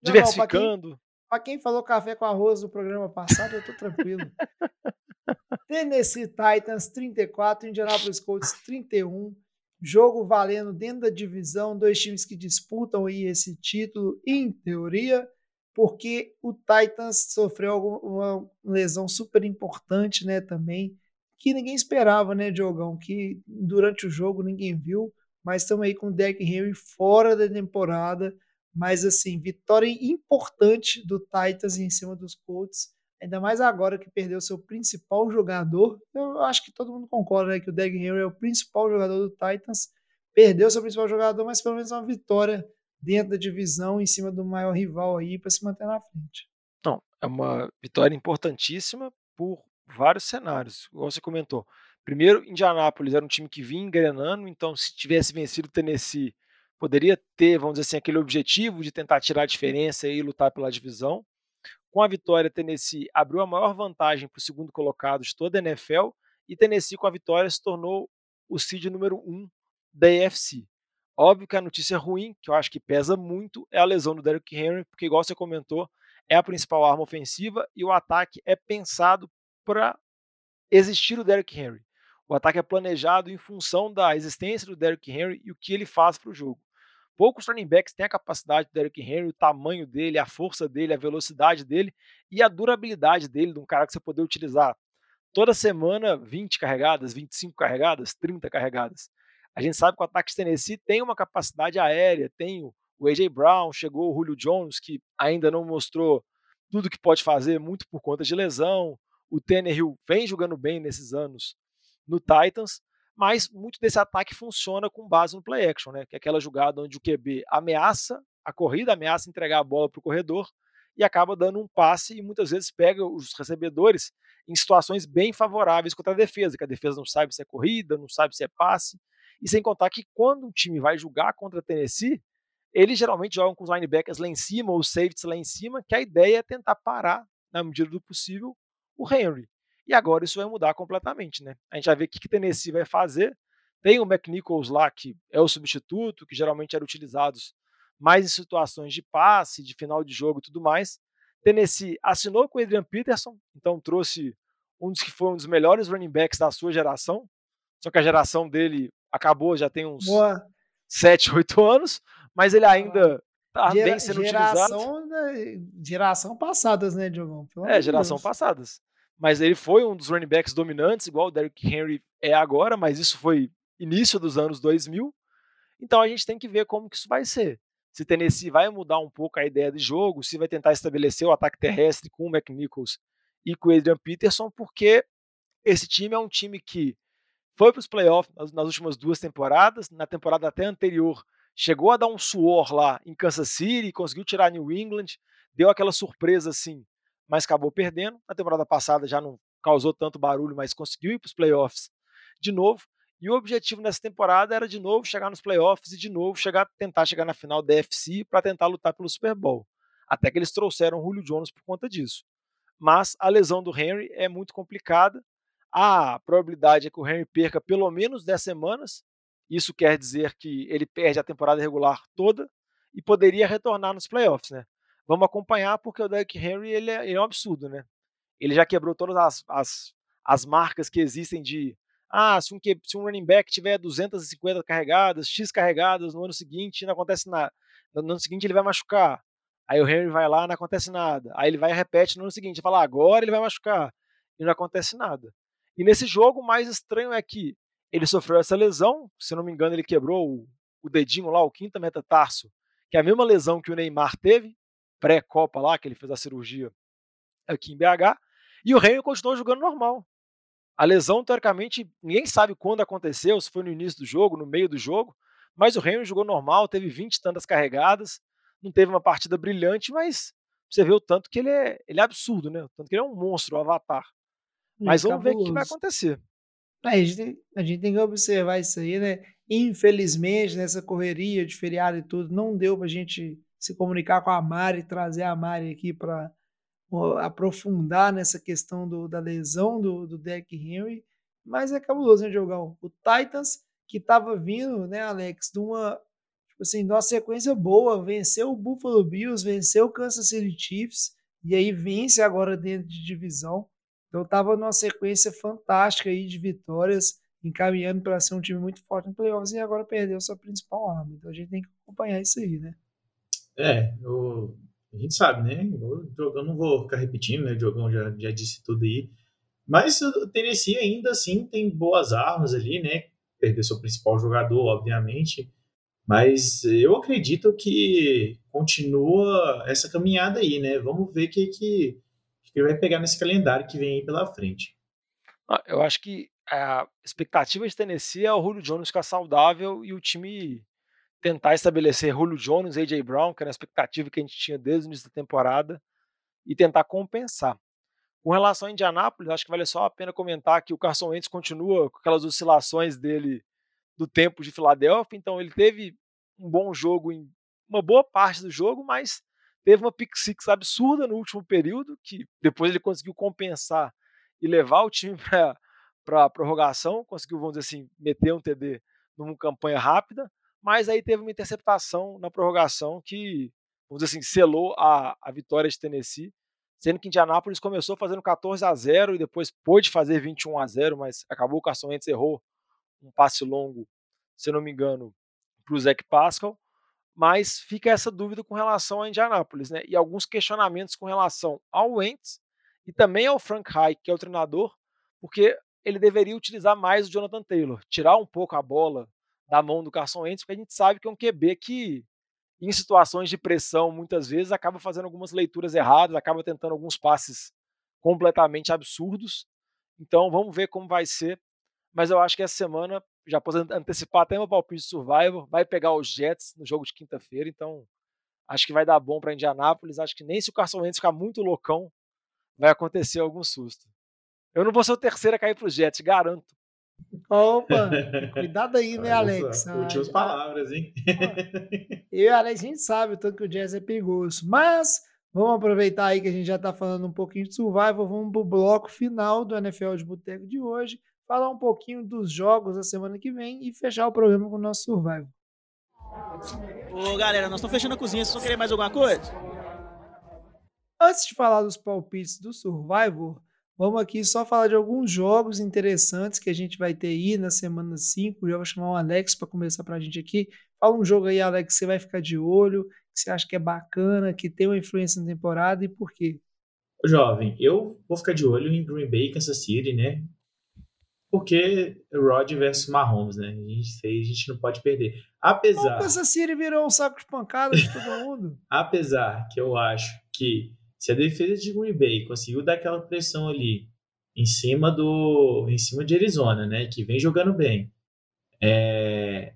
[0.02, 0.98] diversificando.
[1.28, 4.20] Para quem, quem, falou café com arroz no programa passado, eu tô tranquilo.
[5.68, 9.34] Tennessee Titans 34, Indianapolis Colts 31.
[9.82, 15.26] Jogo valendo dentro da divisão, dois times que disputam aí esse título, em teoria,
[15.74, 20.98] porque o Titans sofreu uma lesão super importante, né, também
[21.40, 22.98] que ninguém esperava, né, Diogão?
[22.98, 25.10] Que durante o jogo ninguém viu,
[25.42, 28.32] mas estamos aí com o Derrick Henry fora da temporada.
[28.72, 32.90] Mas, assim, vitória importante do Titans em cima dos Colts.
[33.20, 35.98] Ainda mais agora que perdeu seu principal jogador.
[36.14, 39.18] Eu acho que todo mundo concorda né, que o Derrick Henry é o principal jogador
[39.18, 39.88] do Titans.
[40.32, 42.64] Perdeu seu principal jogador, mas pelo menos uma vitória
[43.00, 46.48] dentro da divisão em cima do maior rival aí para se manter na frente.
[46.84, 49.64] Não, é uma vitória importantíssima por
[49.96, 51.66] vários cenários, igual você comentou.
[52.04, 56.34] Primeiro, Indianápolis era um time que vinha engrenando, então se tivesse vencido o Tennessee,
[56.78, 60.70] poderia ter, vamos dizer assim, aquele objetivo de tentar tirar a diferença e lutar pela
[60.70, 61.24] divisão.
[61.90, 65.60] Com a vitória, Tennessee abriu a maior vantagem para o segundo colocado de toda a
[65.60, 66.10] NFL
[66.48, 68.08] e Tennessee, com a vitória, se tornou
[68.48, 69.48] o seed número um
[69.92, 70.66] da AFC.
[71.16, 74.22] Óbvio que a notícia ruim, que eu acho que pesa muito, é a lesão do
[74.22, 75.88] Derrick Henry, porque, igual você comentou,
[76.28, 79.30] é a principal arma ofensiva e o ataque é pensado
[79.70, 79.96] para
[80.68, 81.80] existir o Derrick Henry.
[82.28, 85.86] O ataque é planejado em função da existência do Derrick Henry e o que ele
[85.86, 86.60] faz para o jogo.
[87.16, 90.92] Poucos running backs têm a capacidade do Derrick Henry, o tamanho dele, a força dele,
[90.92, 91.94] a velocidade dele
[92.32, 94.76] e a durabilidade dele, de um cara que você poder utilizar
[95.32, 99.08] toda semana 20 carregadas, 25 carregadas, 30 carregadas.
[99.54, 102.64] A gente sabe que o ataque de Tennessee tem uma capacidade aérea, tem
[102.98, 106.24] o AJ Brown, chegou o Julio Jones, que ainda não mostrou
[106.72, 108.98] tudo que pode fazer, muito por conta de lesão.
[109.30, 111.56] O Tannehill vem jogando bem nesses anos
[112.06, 112.80] no Titans,
[113.16, 116.04] mas muito desse ataque funciona com base no play action, né?
[116.06, 119.98] Que é aquela jogada onde o QB ameaça a corrida, ameaça entregar a bola para
[119.98, 120.48] o corredor
[120.96, 124.12] e acaba dando um passe e muitas vezes pega os recebedores
[124.48, 127.96] em situações bem favoráveis contra a defesa, que a defesa não sabe se é corrida,
[127.96, 128.98] não sabe se é passe.
[129.40, 132.20] E sem contar que quando um time vai jogar contra a Tennessee,
[132.72, 135.82] eles geralmente jogam com os linebackers lá em cima ou os safeties lá em cima,
[135.86, 138.56] que a ideia é tentar parar, na medida do possível,
[139.00, 139.48] o Henry.
[139.86, 141.56] E agora isso vai mudar completamente, né?
[141.70, 143.36] A gente vai ver o que, que Tennessee vai fazer.
[143.82, 147.38] Tem o McNichols lá, que é o substituto, que geralmente era utilizado
[147.98, 151.00] mais em situações de passe, de final de jogo e tudo mais.
[151.42, 154.36] Tennessee assinou com o Adrian Peterson, então trouxe
[154.78, 157.26] um dos que foi um dos melhores running backs da sua geração.
[157.82, 160.46] Só que a geração dele acabou, já tem uns Boa.
[160.88, 162.02] 7, 8 anos,
[162.34, 163.22] mas ele ainda
[163.52, 165.70] tá Gera, bem sendo geração, utilizado.
[165.82, 167.48] Geração passadas, né, Diogão?
[167.66, 168.22] É, geração Deus.
[168.22, 168.80] passadas
[169.20, 172.98] mas ele foi um dos running backs dominantes, igual o Derrick Henry é agora, mas
[172.98, 175.14] isso foi início dos anos 2000.
[175.78, 177.60] Então a gente tem que ver como que isso vai ser.
[177.92, 181.32] Se Tennessee vai mudar um pouco a ideia de jogo, se vai tentar estabelecer o
[181.32, 182.98] ataque terrestre com o McNichols
[183.44, 185.04] e com o Adrian Peterson, porque
[185.64, 186.96] esse time é um time que
[187.56, 191.22] foi para os playoffs nas últimas duas temporadas, na temporada até anterior
[191.54, 195.18] chegou a dar um suor lá em Kansas City, conseguiu tirar New England,
[195.52, 196.86] deu aquela surpresa assim
[197.30, 198.20] mas acabou perdendo.
[198.28, 201.88] Na temporada passada já não causou tanto barulho, mas conseguiu ir para os playoffs
[202.40, 202.82] de novo.
[203.20, 206.68] E o objetivo nessa temporada era de novo chegar nos playoffs e de novo chegar,
[206.76, 209.64] tentar chegar na final da FC para tentar lutar pelo Super Bowl.
[210.08, 212.24] Até que eles trouxeram o Julio Jones por conta disso.
[212.78, 215.22] Mas a lesão do Henry é muito complicada.
[215.70, 219.04] A probabilidade é que o Henry perca pelo menos 10 semanas.
[219.48, 222.50] Isso quer dizer que ele perde a temporada regular toda
[222.92, 224.64] e poderia retornar nos playoffs, né?
[225.10, 227.84] Vamos acompanhar porque o Derrick Henry ele é, ele é um absurdo, né?
[228.38, 229.92] Ele já quebrou todas as, as,
[230.24, 231.76] as marcas que existem de
[232.08, 236.86] ah, se um, se um running back tiver 250 carregadas, X carregadas no ano seguinte,
[236.86, 237.52] não acontece nada.
[237.92, 239.20] No ano seguinte ele vai machucar.
[239.68, 241.32] Aí o Henry vai lá, não acontece nada.
[241.34, 243.92] Aí ele vai e repete no ano seguinte, fala, agora ele vai machucar.
[244.38, 245.34] E não acontece nada.
[245.76, 247.56] E nesse jogo, o mais estranho é que
[247.90, 250.48] ele sofreu essa lesão, se não me engano, ele quebrou o,
[250.84, 252.48] o dedinho lá, o quinto metatarso,
[252.88, 254.56] que é a mesma lesão que o Neymar teve,
[255.00, 256.70] pré-Copa lá, que ele fez a cirurgia
[257.48, 258.18] aqui em BH,
[258.64, 260.06] e o Henry continuou jogando normal.
[260.76, 264.68] A lesão, teoricamente, ninguém sabe quando aconteceu, se foi no início do jogo, no meio
[264.68, 265.16] do jogo,
[265.56, 268.20] mas o Henry jogou normal, teve 20 e tantas carregadas,
[268.62, 270.32] não teve uma partida brilhante, mas
[270.70, 272.62] você vê o tanto que ele é, ele é absurdo, né?
[272.62, 274.04] O tanto que ele é um monstro, um avatar.
[274.78, 276.20] Mas vamos ver o que vai acontecer.
[276.86, 279.22] É, a, gente tem, a gente tem que observar isso aí, né?
[279.48, 284.40] Infelizmente, nessa correria de feriado e tudo, não deu pra gente se comunicar com a
[284.40, 286.32] Mari, trazer a Mari aqui para
[287.20, 291.04] aprofundar nessa questão do, da lesão do, do Henry,
[291.44, 292.76] mas é cabuloso, né, Diogão?
[292.80, 296.00] O Titans, que estava vindo, né, Alex, de uma,
[296.48, 301.14] tipo assim, de uma sequência boa, venceu o Buffalo Bills, venceu o Kansas City Chiefs,
[301.44, 303.68] e aí vence agora dentro de divisão.
[304.08, 309.08] Então estava numa sequência fantástica aí de vitórias, encaminhando para ser um time muito forte
[309.08, 311.14] no playoffs, e agora perdeu sua principal arma.
[311.14, 312.74] Então a gente tem que acompanhar isso aí, né?
[313.58, 313.92] É,
[314.92, 315.68] a gente sabe, né?
[316.18, 317.52] Eu, não vou ficar repetindo, né?
[317.52, 319.10] O Diogão já, já disse tudo aí.
[319.66, 323.04] Mas o Tennessee ainda assim tem boas armas ali, né?
[323.38, 325.52] Perdeu seu principal jogador, obviamente.
[326.06, 330.78] Mas eu acredito que continua essa caminhada aí, né?
[330.80, 332.00] Vamos ver o que, que,
[332.44, 334.76] que vai pegar nesse calendário que vem aí pela frente.
[335.48, 339.92] Ah, eu acho que a expectativa de Tennessee é o Julio Jones ficar saudável e
[339.92, 340.64] o time
[341.20, 344.86] tentar estabelecer Julio Jones, AJ Brown, que era a expectativa que a gente tinha desde
[344.86, 345.82] o início da temporada,
[346.46, 347.58] e tentar compensar.
[348.22, 351.28] Com relação a Indianápolis, acho que vale só a pena comentar que o Carson Wentz
[351.28, 353.44] continua com aquelas oscilações dele
[353.96, 355.96] do tempo de Filadélfia, então ele teve
[356.38, 357.30] um bom jogo em
[357.68, 359.22] uma boa parte do jogo, mas
[359.64, 363.94] teve uma pick six absurda no último período, que depois ele conseguiu compensar
[364.40, 365.16] e levar o time
[366.04, 368.82] para a prorrogação, conseguiu, vamos dizer assim, meter um TD
[369.16, 370.30] numa campanha rápida,
[370.62, 373.52] mas aí teve uma interceptação na prorrogação que,
[373.88, 376.32] vamos dizer assim, selou a, a vitória de Tennessee,
[376.78, 380.96] sendo que Indianápolis começou fazendo 14 a 0 e depois pôde fazer 21 a 0,
[380.96, 382.42] mas acabou o Carson Wentz errou
[383.02, 383.86] um passe longo,
[384.36, 385.14] se não me engano,
[385.64, 386.58] para o Zach Pascal,
[387.14, 389.82] mas fica essa dúvida com relação a Indianápolis, né?
[389.86, 392.40] E alguns questionamentos com relação ao Wentz
[392.86, 394.74] e também ao Frank Reich, que é o treinador,
[395.20, 399.08] porque ele deveria utilizar mais o Jonathan Taylor, tirar um pouco a bola
[399.50, 402.04] da mão do Carson Wentz, porque a gente sabe que é um QB que,
[402.62, 407.52] em situações de pressão, muitas vezes acaba fazendo algumas leituras erradas, acaba tentando alguns passes
[408.00, 409.48] completamente absurdos.
[409.98, 411.38] Então vamos ver como vai ser.
[411.92, 415.64] Mas eu acho que essa semana, já posso antecipar até meu palpite de Survivor, vai
[415.64, 417.48] pegar os Jets no jogo de quinta-feira.
[417.48, 417.84] Então
[418.46, 419.98] acho que vai dar bom para Indianápolis.
[419.98, 421.90] Acho que nem se o Carson Wentz ficar muito loucão,
[422.56, 423.84] vai acontecer algum susto.
[424.54, 426.54] Eu não vou ser o terceiro a cair para os Jets, garanto.
[427.28, 427.90] Opa,
[428.32, 429.66] cuidado aí, né, Alex?
[429.66, 430.92] Últimas ah, palavras, hein?
[432.10, 434.48] Eu e o Alex, a gente sabe o tanto que o jazz é perigoso.
[434.48, 435.00] Mas
[435.32, 438.08] vamos aproveitar aí que a gente já tá falando um pouquinho de survival.
[438.08, 440.98] Vamos pro bloco final do NFL de Boteco de hoje.
[441.26, 444.60] Falar um pouquinho dos jogos da semana que vem e fechar o programa com o
[444.60, 445.28] nosso survival.
[446.92, 448.24] Ô, galera, nós estamos fechando a cozinha.
[448.24, 449.32] Vocês vão querer mais alguma coisa?
[451.00, 453.40] Antes de falar dos palpites do Survivor,
[453.80, 457.48] Vamos aqui só falar de alguns jogos interessantes que a gente vai ter aí na
[457.48, 458.46] semana 5.
[458.46, 460.50] Já vou chamar o Alex para começar para a gente aqui.
[460.78, 463.56] Fala um jogo aí, Alex, que você vai ficar de olho, que você acha que
[463.56, 466.38] é bacana, que tem uma influência na temporada e por quê?
[467.06, 470.22] Jovem, eu vou ficar de olho em Green Bay e Kansas City, né?
[471.30, 473.48] Porque Rod versus Mahomes, né?
[473.48, 475.14] A gente, a gente não pode perder.
[475.40, 475.96] Apesar.
[475.96, 478.58] O Kansas City virou um saco de pancada de todo mundo.
[478.68, 483.48] Apesar que eu acho que se a defesa de Green Bay conseguiu dar aquela pressão
[483.48, 483.88] ali
[484.36, 487.90] em cima do em cima de Arizona, né, que vem jogando bem,
[488.62, 489.54] é,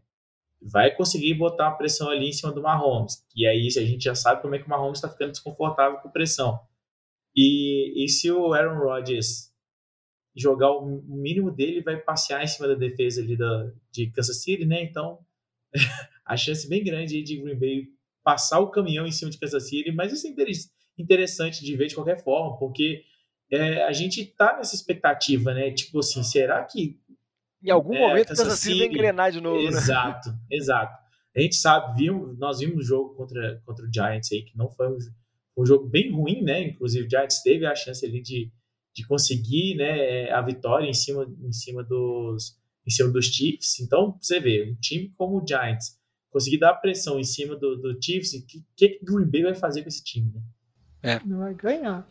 [0.62, 3.22] vai conseguir botar uma pressão ali em cima do Mahomes.
[3.36, 6.10] E aí a gente já sabe como é que o Mahomes está ficando desconfortável com
[6.10, 6.58] pressão.
[7.36, 9.52] E, e se o Aaron Rodgers
[10.34, 14.64] jogar o mínimo dele vai passear em cima da defesa ali da, de Kansas City,
[14.64, 14.82] né?
[14.82, 15.18] Então,
[16.24, 17.88] a chance bem grande aí de Green Bay
[18.22, 20.30] passar o caminhão em cima de Kansas City, mas isso é
[20.98, 23.04] interessante de ver de qualquer forma, porque
[23.50, 25.70] é, a gente tá nessa expectativa, né?
[25.70, 26.98] Tipo assim, será que.
[27.62, 30.38] Em algum é, momento Kansas City vai engrenar de novo, exato, né?
[30.50, 30.98] Exato,
[31.34, 34.70] A gente sabe, viu, nós vimos o jogo contra, contra o Giants aí, que não
[34.70, 34.98] foi um,
[35.56, 36.68] um jogo bem ruim, né?
[36.68, 38.50] Inclusive, o Giants teve a chance ali de,
[38.94, 43.80] de conseguir né, a vitória em cima, em cima dos em cima dos Chiefs.
[43.80, 45.98] Então, você vê, um time como o Giants
[46.30, 49.54] conseguir dar pressão em cima do, do Chiefs, o que, que o Green Bay vai
[49.54, 50.32] fazer com esse time?
[50.34, 50.42] Né?
[51.04, 51.20] É.
[51.22, 52.06] Não vai ganhar.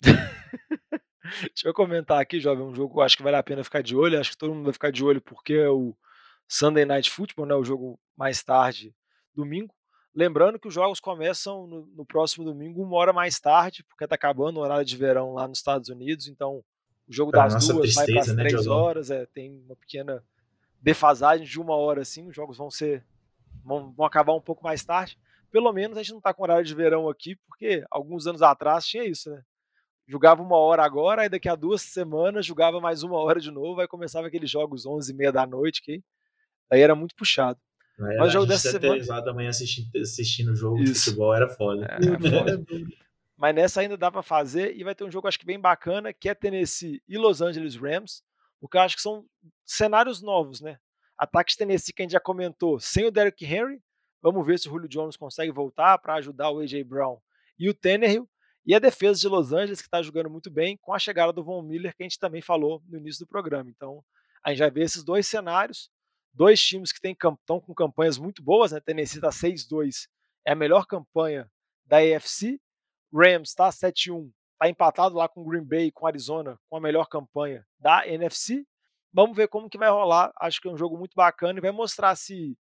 [1.52, 3.82] Deixa eu comentar aqui, jovem, um jogo que eu acho que vale a pena ficar
[3.82, 4.18] de olho.
[4.18, 5.94] Acho que todo mundo vai ficar de olho porque é o
[6.48, 8.94] Sunday Night Football, né, o jogo mais tarde,
[9.34, 9.74] domingo.
[10.14, 14.14] Lembrando que os jogos começam no, no, próximo domingo, uma hora mais tarde, porque está
[14.14, 16.26] acabando o horário de verão lá nos Estados Unidos.
[16.26, 16.64] Então,
[17.06, 19.10] o jogo pra das duas tristeza, vai para as né, três horas.
[19.10, 20.24] É, tem uma pequena
[20.80, 22.26] defasagem de uma hora, assim.
[22.26, 23.04] Os jogos vão ser.
[23.62, 25.18] vão, vão acabar um pouco mais tarde.
[25.50, 28.86] Pelo menos a gente não está com horário de verão aqui, porque alguns anos atrás
[28.86, 29.42] tinha isso, né?
[30.08, 33.80] Jogava uma hora agora, aí daqui a duas semanas jogava mais uma hora de novo,
[33.80, 36.00] aí começava aqueles jogos 11 e meia da noite, que
[36.70, 37.58] aí era muito puxado.
[37.98, 39.22] É, Mas o jogo dessa semana.
[39.22, 40.92] da manhã assistindo, assistindo o jogo Isso.
[40.92, 41.86] de futebol era foda.
[41.90, 41.98] É, é
[42.30, 42.64] foda.
[43.36, 46.12] Mas nessa ainda dá para fazer e vai ter um jogo acho que bem bacana,
[46.12, 48.22] que é Tennessee e Los Angeles Rams,
[48.60, 49.24] porque eu acho que são
[49.64, 50.78] cenários novos, né?
[51.18, 53.80] Ataques Tennessee que a gente já comentou, sem o Derrick Henry,
[54.32, 57.18] vamos ver se o Julio Jones consegue voltar para ajudar o AJ Brown
[57.58, 58.28] e o Tannehill,
[58.64, 61.44] e a defesa de Los Angeles que está jogando muito bem com a chegada do
[61.44, 63.70] Von Miller, que a gente também falou no início do programa.
[63.70, 64.02] Então,
[64.42, 65.90] a gente já vê esses dois cenários
[66.36, 68.78] Dois times que estão com campanhas muito boas, né?
[68.78, 70.06] Tennessee está 6-2,
[70.44, 71.50] é a melhor campanha
[71.86, 72.60] da AFC.
[73.10, 77.66] Rams está 7-1, está empatado lá com Green Bay, com Arizona, com a melhor campanha
[77.78, 78.66] da NFC.
[79.14, 80.30] Vamos ver como que vai rolar.
[80.38, 82.54] Acho que é um jogo muito bacana e vai mostrar se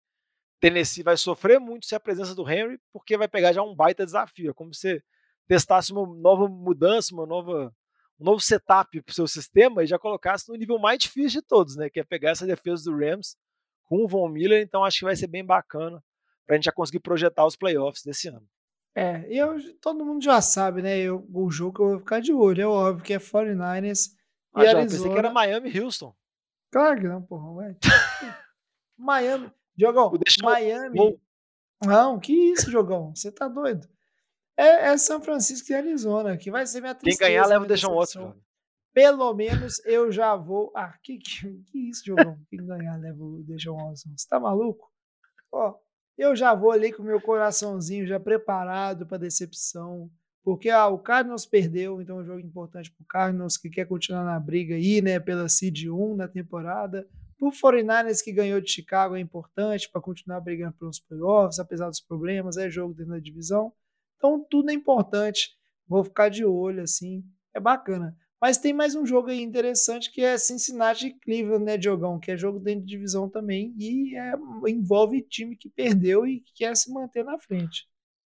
[0.63, 4.05] Tennessee vai sofrer muito se a presença do Henry, porque vai pegar já um baita
[4.05, 4.51] desafio.
[4.51, 5.03] É como se
[5.45, 7.75] testasse uma nova mudança, uma nova,
[8.17, 11.47] um novo setup para o seu sistema e já colocasse no nível mais difícil de
[11.47, 11.89] todos, né?
[11.89, 13.35] Que é pegar essa defesa do Rams
[13.83, 16.01] com o Von Miller, então acho que vai ser bem bacana
[16.45, 18.47] para a gente já conseguir projetar os playoffs desse ano.
[18.95, 20.97] É, e eu, todo mundo já sabe, né?
[20.97, 24.11] Eu, o jogo que eu vou ficar de olho, é óbvio que é 49ers
[24.53, 24.83] ah, e já, Arizona.
[24.83, 26.15] pensei que era Miami e Houston.
[26.71, 27.77] Claro que não, porra.
[28.97, 30.11] Miami, Jogão,
[30.41, 31.19] Miami.
[31.85, 33.13] Não, que isso, Jogão?
[33.15, 33.87] Você tá doido?
[34.55, 37.17] É, é, São Francisco e Arizona, que vai ser minha tristeza.
[37.17, 38.35] Quem ganhar leva o Deshaun Watson.
[38.93, 40.71] Pelo menos eu já vou.
[40.75, 42.37] Ah, que, que, que isso, Jogão?
[42.49, 44.09] Quem ganhar leva o Deixa Watson.
[44.15, 44.91] Você tá maluco?
[45.51, 45.75] Ó,
[46.15, 50.11] eu já vou ali com o meu coraçãozinho já preparado para decepção.
[50.43, 53.85] Porque ah, o Cardinals perdeu, então é um jogo importante para o Cardinals, que quer
[53.85, 57.07] continuar na briga aí, né, pela Seed 1 na temporada.
[57.43, 61.99] O 49ers que ganhou de Chicago é importante para continuar brigando pelos playoffs, apesar dos
[61.99, 63.73] problemas, é jogo dentro da divisão.
[64.15, 65.49] Então tudo é importante.
[65.85, 67.21] Vou ficar de olho, assim,
[67.53, 68.15] é bacana.
[68.41, 72.17] Mas tem mais um jogo aí interessante que é Cincinnati e Cleveland, né, Diogão?
[72.17, 74.35] Que é jogo dentro de divisão também e é,
[74.69, 77.89] envolve time que perdeu e que quer se manter na frente.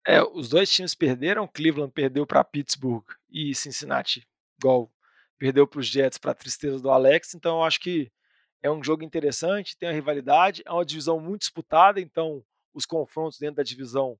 [0.07, 1.49] É, os dois times perderam.
[1.49, 4.25] Cleveland perdeu para Pittsburgh e Cincinnati,
[4.57, 4.89] igual,
[5.37, 7.35] perdeu para os Jets para a tristeza do Alex.
[7.35, 8.09] Então eu acho que
[8.61, 12.43] é um jogo interessante, tem a rivalidade, é uma divisão muito disputada, então
[12.73, 14.17] os confrontos dentro da divisão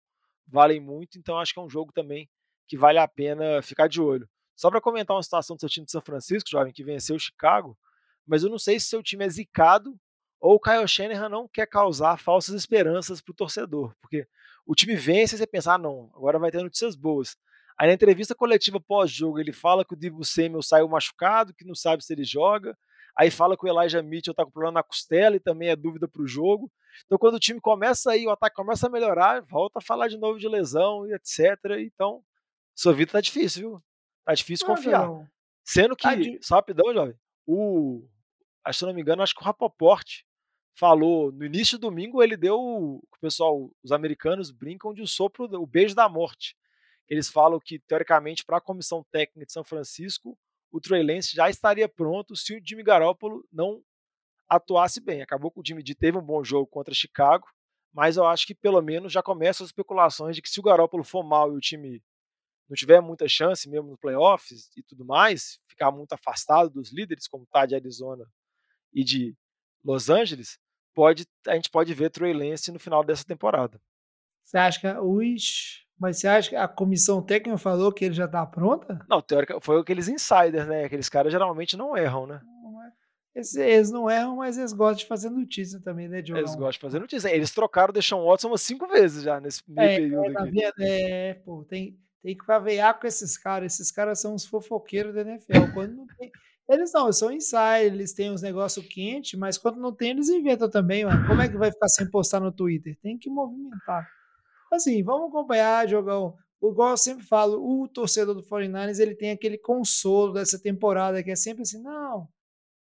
[0.47, 1.17] valem muito.
[1.17, 2.29] Então acho que é um jogo também
[2.67, 4.27] que vale a pena ficar de olho.
[4.55, 7.19] Só para comentar uma situação do seu time de São Francisco, jovem, que venceu o
[7.19, 7.77] Chicago,
[8.25, 9.99] mas eu não sei se seu time é zicado
[10.39, 14.27] ou o Kyle Shanahan não quer causar falsas esperanças para o torcedor, porque
[14.65, 17.37] o time vence e você pensa, ah, não, agora vai ter notícias boas.
[17.77, 21.75] Aí na entrevista coletiva pós-jogo ele fala que o Divo Samuel saiu machucado, que não
[21.75, 22.77] sabe se ele joga,
[23.17, 26.07] aí fala que o Elijah Mitchell está com problema na costela e também é dúvida
[26.07, 26.71] para o jogo.
[27.05, 30.17] Então quando o time começa aí, o ataque começa a melhorar, volta a falar de
[30.17, 31.57] novo de lesão e etc.
[31.79, 32.23] Então,
[32.75, 33.83] sua vida tá difícil, viu?
[34.25, 35.07] Tá difícil ah, confiar.
[35.07, 35.27] Não.
[35.63, 36.39] Sendo que, Adi...
[36.41, 38.07] só rapidão, jovem, o,
[38.71, 40.23] se não me engano, acho que o Rapoport
[40.75, 45.45] falou, no início do domingo, ele deu, o pessoal, os americanos brincam de o sopro,
[45.61, 46.55] o beijo da morte.
[47.07, 50.37] Eles falam que, teoricamente, para a comissão técnica de São Francisco,
[50.71, 53.83] o Trey Lance já estaria pronto se o Jimmy Garoppolo não
[54.49, 55.21] atuasse bem.
[55.21, 57.47] Acabou que o Jimmy D teve um bom jogo contra Chicago,
[57.93, 61.03] mas eu acho que pelo menos já começam as especulações de que se o Garoppolo
[61.03, 62.01] for mal e o time
[62.69, 67.27] não tiver muita chance mesmo nos playoffs e tudo mais, ficar muito afastado dos líderes,
[67.27, 68.25] como está de Arizona
[68.93, 69.35] e de
[69.83, 70.57] Los Angeles,
[70.93, 73.81] pode, a gente pode ver Trey Lance no final dessa temporada.
[74.43, 74.87] Você acha que.
[74.87, 78.99] Ux, Mas você acha que a comissão técnica falou que ele já tá pronta?
[79.07, 80.85] Não, teórica, foi aqueles insiders, né?
[80.85, 82.41] Aqueles caras geralmente não erram, né?
[83.35, 86.41] Eles, eles não erram, mas eles gostam de fazer notícia também, né, Diogo?
[86.41, 87.29] Eles gostam de fazer notícia.
[87.29, 90.43] Eles trocaram o Deshaun Watson umas cinco vezes já nesse meio É, período é, tá
[90.43, 90.71] aqui.
[90.79, 93.73] É, pô, tem, tem que favear com esses caras.
[93.73, 95.71] Esses caras são os fofoqueiros da NFL.
[95.71, 96.31] Quando não tem,
[96.67, 100.29] eles não, eles são insiders, eles têm uns negócios quentes, mas quando não tem, eles
[100.29, 101.27] inventam também, mano.
[101.27, 102.97] Como é que vai ficar sem postar no Twitter?
[103.01, 104.09] Tem que movimentar.
[104.71, 106.35] Assim, vamos acompanhar, Jogão.
[106.63, 111.31] Igual eu sempre falo, o torcedor do 49ers, ele tem aquele consolo dessa temporada, que
[111.31, 112.29] é sempre assim, não,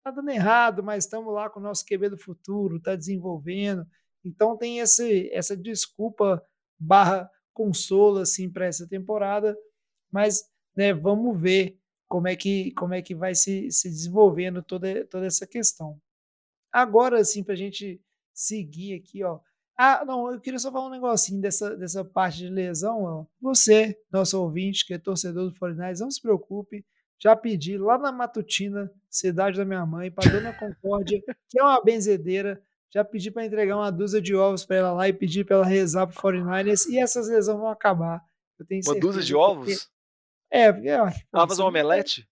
[0.03, 3.87] tá dando errado, mas estamos lá com o nosso QB do futuro, tá desenvolvendo.
[4.23, 6.43] Então tem esse, essa desculpa
[6.77, 9.57] barra consolo assim para essa temporada,
[10.11, 10.43] mas
[10.75, 11.77] né, vamos ver
[12.07, 15.99] como é que como é que vai se, se desenvolvendo toda, toda essa questão.
[16.71, 18.01] Agora assim para gente
[18.33, 19.39] seguir aqui, ó.
[19.82, 23.25] Ah, não, eu queria só falar um negocinho dessa, dessa parte de lesão, ó.
[23.41, 26.86] Você, nosso ouvinte, que é torcedor do 49ers, não se preocupe.
[27.21, 31.82] Já pedi lá na Matutina, cidade da minha mãe, para Dona Concórdia, que é uma
[31.82, 32.61] benzedeira.
[32.93, 35.65] Já pedi para entregar uma dúzia de ovos para ela lá e pedir para ela
[35.65, 38.21] rezar pro 49ers e essas lesões vão acabar.
[38.59, 39.89] Eu tenho Uma dúzia de porque- ovos?
[40.51, 40.89] É, porque.
[40.89, 42.27] ó, Ela pô, fazer um omelete?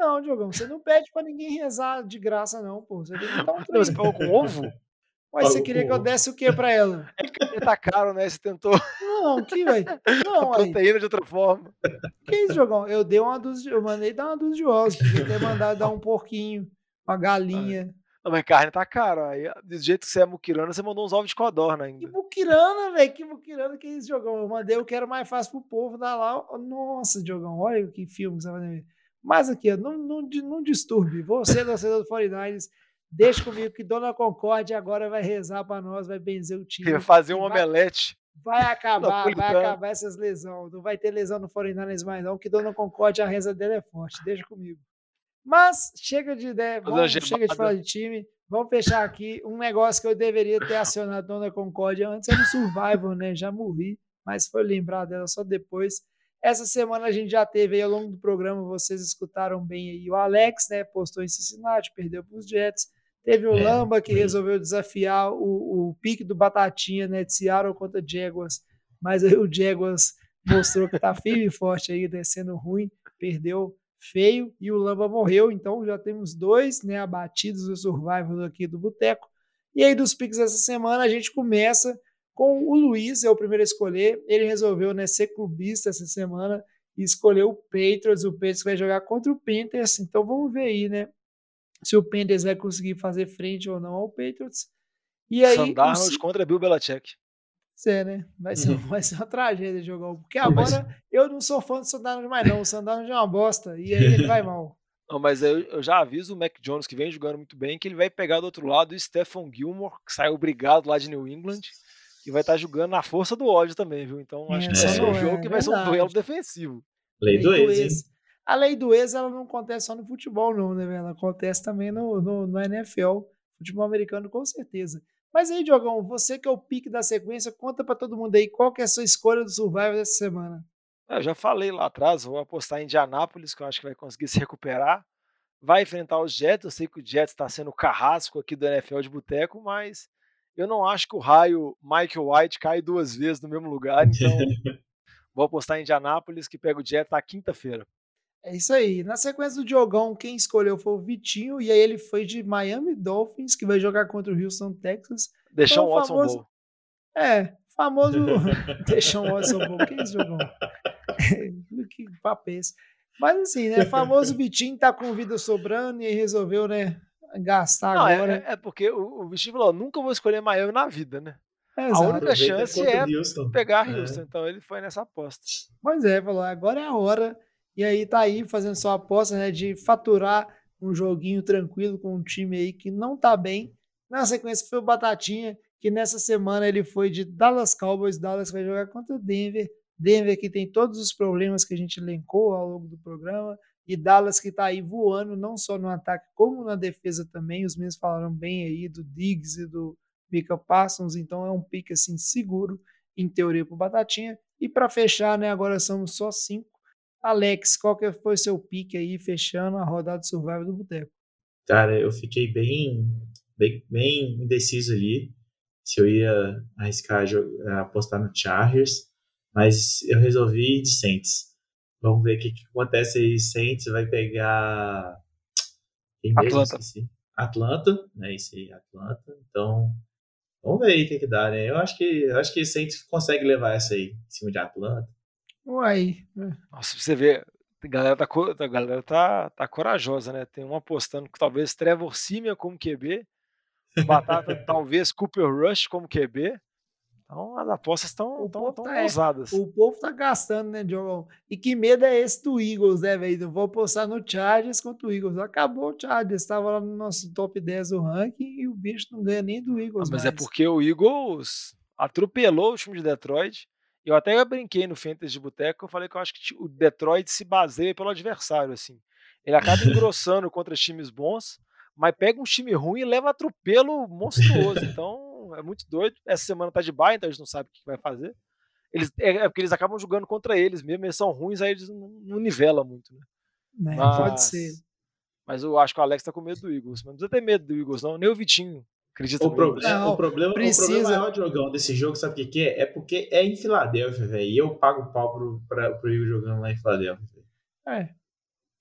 [0.00, 3.04] Não, Diogão, você não pede para ninguém rezar de graça, não, pô.
[3.04, 3.96] Você tem que dar um Não, você treino.
[3.96, 4.62] pegou com ovo?
[5.32, 7.08] Mas você queria que eu desse o que para ela?
[7.16, 8.28] Porque tá caro, né?
[8.28, 9.84] Você tentou Não, que, velho.
[10.24, 10.72] Não, aí.
[10.72, 11.72] proteína de outra forma.
[12.24, 12.86] Que isso, Jogão?
[12.88, 15.88] Eu dei uma dúzia, eu mandei dar uma dúzia de ovos, podia ter mandado dar
[15.88, 16.66] um porquinho,
[17.06, 17.92] uma galinha.
[18.24, 19.24] Não, mas carne tá caro.
[19.24, 22.08] Aí, do jeito que você é muquirana, você mandou uns ovos de codorna Que ainda.
[22.10, 24.38] muquirana, velho, que muquirana, que isso, Jogão?
[24.38, 26.44] Eu mandei o que era mais fácil pro povo dar lá.
[26.58, 28.84] Nossa, Jogão, olha que filme que você vai ver.
[29.22, 31.22] Mas aqui, ó, não, não, não disturbe.
[31.22, 32.64] Você, torcedor do 49ers,
[33.10, 37.00] deixa comigo que Dona Concórdia agora vai rezar pra nós, vai benzer o time.
[37.00, 38.16] Fazer um vai- omelete.
[38.44, 40.72] Vai acabar, vai acabar essas lesões.
[40.72, 43.82] Não vai ter lesão no 49ers mais, não, que Dona Concórdia, a reza dela é
[43.82, 44.22] forte.
[44.24, 44.78] Deixa comigo.
[45.44, 48.26] Mas chega de ideia, Fazer uma vamos, chega de falar de time.
[48.48, 49.42] Vamos fechar aqui.
[49.44, 53.34] Um negócio que eu deveria ter acionado Dona Concórdia antes era o Survivor, né?
[53.34, 55.94] Já morri, mas foi lembrar dela só depois.
[56.42, 60.08] Essa semana a gente já teve aí ao longo do programa, vocês escutaram bem aí
[60.08, 60.84] o Alex, né?
[60.84, 62.86] Postou em Cincinnati, perdeu para os Jets.
[63.28, 64.14] Teve o É, Lamba que foi.
[64.14, 67.24] resolveu desafiar o, o pique do Batatinha, né?
[67.24, 68.62] De Seattle contra Jaguars.
[69.02, 70.14] Mas aí o Jaguars
[70.46, 75.52] mostrou que tá firme e forte aí, descendo ruim, perdeu feio e o Lamba morreu.
[75.52, 76.98] Então já temos dois, né?
[76.98, 79.28] Abatidos do Survival aqui do Boteco.
[79.74, 82.00] E aí dos piques dessa semana a gente começa
[82.34, 84.24] com o Luiz, é o primeiro a escolher.
[84.26, 86.64] Ele resolveu né, ser clubista essa semana
[86.96, 88.24] e escolheu o Patriots.
[88.24, 89.98] O Patriots vai jogar contra o Panthers.
[90.00, 91.08] Então vamos ver aí, né?
[91.82, 94.66] Se o Panthers vai conseguir fazer frente ou não ao Patriots.
[95.30, 97.12] E aí, Sam o contra Bill Belichick.
[97.86, 98.28] é, né?
[98.38, 100.14] Vai ser, vai ser uma tragédia jogar.
[100.14, 102.60] Porque agora eu não sou fã do Sandarno mais, não.
[102.60, 103.78] O Sandarno é uma bosta.
[103.78, 104.76] E aí ele vai mal.
[105.10, 107.88] Não, mas eu, eu já aviso o Mac Jones, que vem jogando muito bem, que
[107.88, 111.26] ele vai pegar do outro lado o Stephon Gilmore, que saiu obrigado lá de New
[111.26, 111.62] England,
[112.22, 114.20] que vai estar jogando na força do ódio também, viu?
[114.20, 116.12] Então acho É, que vai ser não um é, jogo que vai ser um duelo
[116.12, 116.84] defensivo.
[117.22, 117.88] Lei do ex, hein?
[118.48, 121.00] A lei do ex, ela não acontece só no futebol, não, né, velho?
[121.00, 123.20] Ela acontece também no, no, no NFL,
[123.58, 125.02] futebol americano, com certeza.
[125.30, 128.48] Mas aí, Diogão, você que é o pique da sequência, conta pra todo mundo aí
[128.48, 130.64] qual que é a sua escolha do Survivor dessa semana.
[131.10, 133.94] É, Eu já falei lá atrás, vou apostar em Indianápolis, que eu acho que vai
[133.94, 135.04] conseguir se recuperar.
[135.60, 138.64] Vai enfrentar os Jets, eu sei que o Jets está sendo o carrasco aqui do
[138.64, 140.08] NFL de boteco, mas
[140.56, 144.30] eu não acho que o raio Michael White cai duas vezes no mesmo lugar, então
[145.34, 147.86] vou apostar em Indianápolis, que pega o Jets na quinta-feira.
[148.44, 149.02] É isso aí.
[149.04, 152.94] Na sequência do Diogão, quem escolheu foi o Vitinho, e aí ele foi de Miami
[152.94, 155.28] Dolphins, que vai jogar contra o Houston Texas.
[155.52, 156.46] Deixar Então, o Watson famoso- Bowl.
[157.16, 158.18] É, famoso.
[158.86, 159.76] Deixa um Watson bom.
[159.78, 160.38] Que isso, Diogão?
[161.90, 162.74] que papo é esse?
[163.20, 163.84] Mas assim, né?
[163.84, 167.00] Famoso Vitinho tá com vida sobrando e resolveu, né?
[167.42, 168.44] Gastar Não, é- agora.
[168.46, 171.34] é, é porque o, o Vitinho falou, nunca vou escolher Miami na vida, né?
[171.76, 173.50] É, A única Aproveita chance é Houston.
[173.50, 173.98] pegar É.
[174.00, 175.44] Houston, então ele foi nessa aposta.
[175.82, 177.36] Pois é, falou, agora é a hora.
[177.78, 180.52] E aí tá aí fazendo sua aposta, né, de faturar
[180.82, 183.72] um joguinho tranquilo com um time aí que não tá bem.
[184.10, 188.64] Na sequência foi o Batatinha, que nessa semana ele foi de Dallas Cowboys, Dallas vai
[188.64, 189.70] jogar contra o Denver.
[189.96, 193.56] Denver que tem todos os problemas que a gente elencou ao longo do programa.
[193.86, 197.64] E Dallas que tá aí voando, não só no ataque, como na defesa também.
[197.64, 199.96] Os meninos falaram bem aí do Diggs e do
[200.28, 202.80] Mika Parsons, então é um pique assim seguro,
[203.16, 204.36] em teoria, pro Batatinha.
[204.60, 206.77] E para fechar, né, agora somos só cinco.
[207.22, 211.10] Alex, qual que foi seu pique aí, fechando a rodada de Survival do Boteco?
[211.66, 213.06] Cara, eu fiquei bem,
[213.56, 215.32] bem, bem indeciso ali
[215.84, 217.24] se eu ia arriscar
[217.80, 219.10] apostar no Chargers,
[219.54, 221.56] Mas eu resolvi ir de Saints.
[222.00, 223.38] Vamos ver o que, que acontece aí.
[223.38, 225.18] Saints vai pegar.
[226.20, 226.60] Quem mesmo?
[226.60, 226.78] Atlanta.
[227.36, 228.34] Atlanta, né?
[228.34, 229.36] Isso aí, Atlanta.
[229.48, 229.90] Então,
[230.62, 231.70] vamos ver aí o que, que dá, né?
[231.70, 235.08] Eu acho que eu acho que Saints consegue levar essa aí em cima de Atlanta.
[235.70, 236.26] Uai.
[236.34, 237.46] Nossa, pra você ver,
[237.84, 238.26] a galera tá,
[238.58, 240.46] a galera tá, tá corajosa, né?
[240.46, 243.26] Tem um apostando que talvez Trevor Simia como QB,
[244.06, 246.58] Batata talvez Cooper Rush como QB.
[247.24, 249.52] Então as apostas estão tão, tão tá- ousadas.
[249.52, 251.28] O povo tá gastando, né, Diogão?
[251.50, 253.38] E que medo é esse do Eagles, né, velho?
[253.44, 255.36] Não vou postar no Chargers contra o Eagles.
[255.36, 259.22] Acabou o Chargers, estava lá no nosso top 10 do ranking e o bicho não
[259.22, 260.08] ganha nem do Ah, Eagles.
[260.08, 260.40] mas é mais.
[260.42, 263.68] porque o Eagles atropelou o time de Detroit.
[264.08, 267.30] Eu até brinquei no Fantasy de Boteco, eu falei que eu acho que o Detroit
[267.30, 268.98] se baseia pelo adversário, assim.
[269.44, 271.60] Ele acaba engrossando contra times bons,
[271.94, 274.82] mas pega um time ruim e leva atropelo monstruoso.
[274.82, 276.16] Então, é muito doido.
[276.26, 278.34] Essa semana tá de bye, então a gente não sabe o que vai fazer.
[278.90, 281.86] Eles, é, é porque eles acabam jogando contra eles mesmo, eles são ruins, aí eles
[281.90, 283.20] não, não nivelam muito, né?
[283.78, 284.70] Né, Mas, Pode ser.
[285.46, 287.02] Mas eu acho que o Alex tá com medo do Eagles.
[287.02, 288.16] Mas não precisa ter medo do Eagles, não.
[288.16, 288.86] Nem o Vitinho
[289.18, 290.04] acredita O problema, Eagles.
[290.06, 292.82] Não, o problema, precisa- o problema maior, Diogão, desse jogo, sabe o que, que é?
[292.82, 294.42] É porque é em Filadélfia, velho.
[294.50, 297.26] E eu pago pau pro, pra, pro Igor jogando lá em Filadélfia.
[297.34, 297.98] velho.
[298.00, 298.10] É.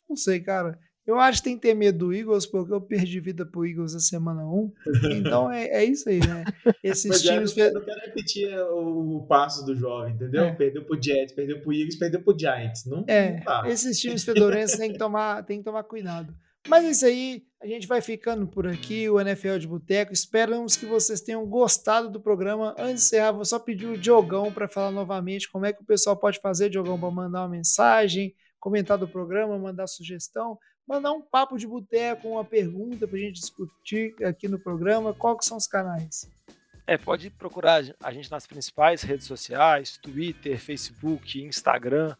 [0.09, 0.77] Não sei, cara.
[1.05, 3.93] Eu acho que tem que ter medo do Eagles, porque eu perdi vida pro Eagles
[3.93, 4.73] na semana 1.
[5.13, 6.43] Então é, é isso aí, né?
[6.83, 7.55] Esses Mas é, times.
[7.55, 10.43] não, eu não quero repetir o, o passo do jovem, entendeu?
[10.43, 10.51] É.
[10.53, 12.85] Perdeu pro Jets, perdeu pro Eagles, perdeu pro Giants.
[12.85, 13.63] Não, É, não dá.
[13.69, 16.35] esses times fedorentos tem que tomar, tem que tomar cuidado.
[16.67, 20.13] Mas é isso aí, a gente vai ficando por aqui, o NFL de Boteco.
[20.13, 22.75] Esperamos que vocês tenham gostado do programa.
[22.77, 25.85] Antes de encerrar, vou só pedir o Diogão para falar novamente como é que o
[25.85, 30.57] pessoal pode fazer, Diogão, para mandar uma mensagem, comentar do programa, mandar sugestão,
[30.87, 35.13] mandar um papo de boteco, uma pergunta para a gente discutir aqui no programa.
[35.13, 36.29] Quais são os canais?
[36.85, 42.15] É, pode procurar a gente nas principais redes sociais, Twitter, Facebook, Instagram,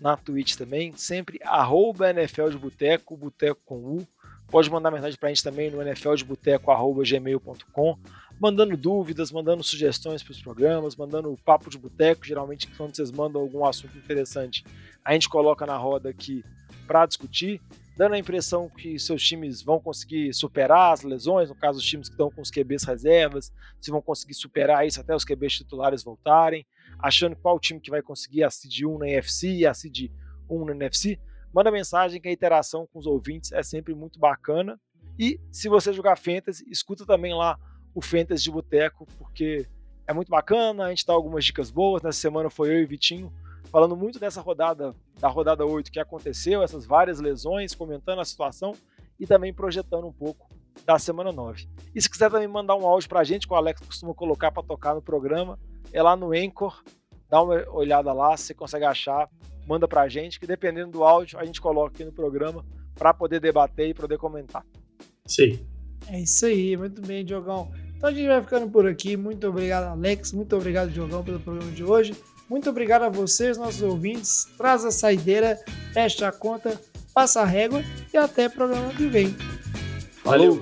[0.00, 4.06] na Twitch também, sempre arroba NFL de Boteco, Boteco com U.
[4.50, 7.98] Pode mandar mensagem pra gente também no nfldeboteco.gmail.com,
[8.40, 13.40] mandando dúvidas, mandando sugestões para os programas, mandando papo de boteco, geralmente quando vocês mandam
[13.40, 14.64] algum assunto interessante,
[15.04, 16.44] a gente coloca na roda aqui
[16.84, 17.60] para discutir,
[17.96, 22.08] dando a impressão que seus times vão conseguir superar as lesões, no caso os times
[22.08, 26.02] que estão com os QBs reservas, se vão conseguir superar isso até os QBs titulares
[26.02, 26.66] voltarem,
[26.98, 30.10] achando qual time que vai conseguir a seed 1 na NFC e a seed
[30.48, 31.20] 1 na NFC,
[31.52, 34.78] manda mensagem que a interação com os ouvintes é sempre muito bacana.
[35.18, 37.58] E se você jogar Fantasy, escuta também lá
[37.94, 39.66] o Fantasy de Boteco, porque
[40.06, 42.02] é muito bacana, a gente dá algumas dicas boas.
[42.02, 43.32] Nessa semana foi eu e Vitinho
[43.70, 48.74] falando muito dessa rodada, da rodada 8 que aconteceu, essas várias lesões, comentando a situação
[49.18, 50.48] e também projetando um pouco
[50.84, 51.68] da semana 9.
[51.94, 54.62] E se quiser também mandar um áudio pra gente, que o Alex costuma colocar para
[54.62, 55.58] tocar no programa,
[55.92, 56.82] é lá no Anchor,
[57.30, 59.28] dá uma olhada lá, se você consegue achar,
[59.66, 63.40] manda pra gente, que dependendo do áudio, a gente coloca aqui no programa para poder
[63.40, 64.64] debater e poder comentar.
[65.24, 65.64] Sim.
[66.08, 67.70] É isso aí, muito bem, Diogão.
[67.96, 69.16] Então a gente vai ficando por aqui.
[69.16, 70.32] Muito obrigado, Alex.
[70.32, 72.16] Muito obrigado, Diogão, pelo programa de hoje.
[72.48, 74.46] Muito obrigado a vocês, nossos ouvintes.
[74.56, 75.56] Traz a saideira,
[75.92, 76.80] fecha a conta,
[77.14, 77.80] passa a régua
[78.12, 79.36] e até o programa que vem.
[80.24, 80.60] Valeu.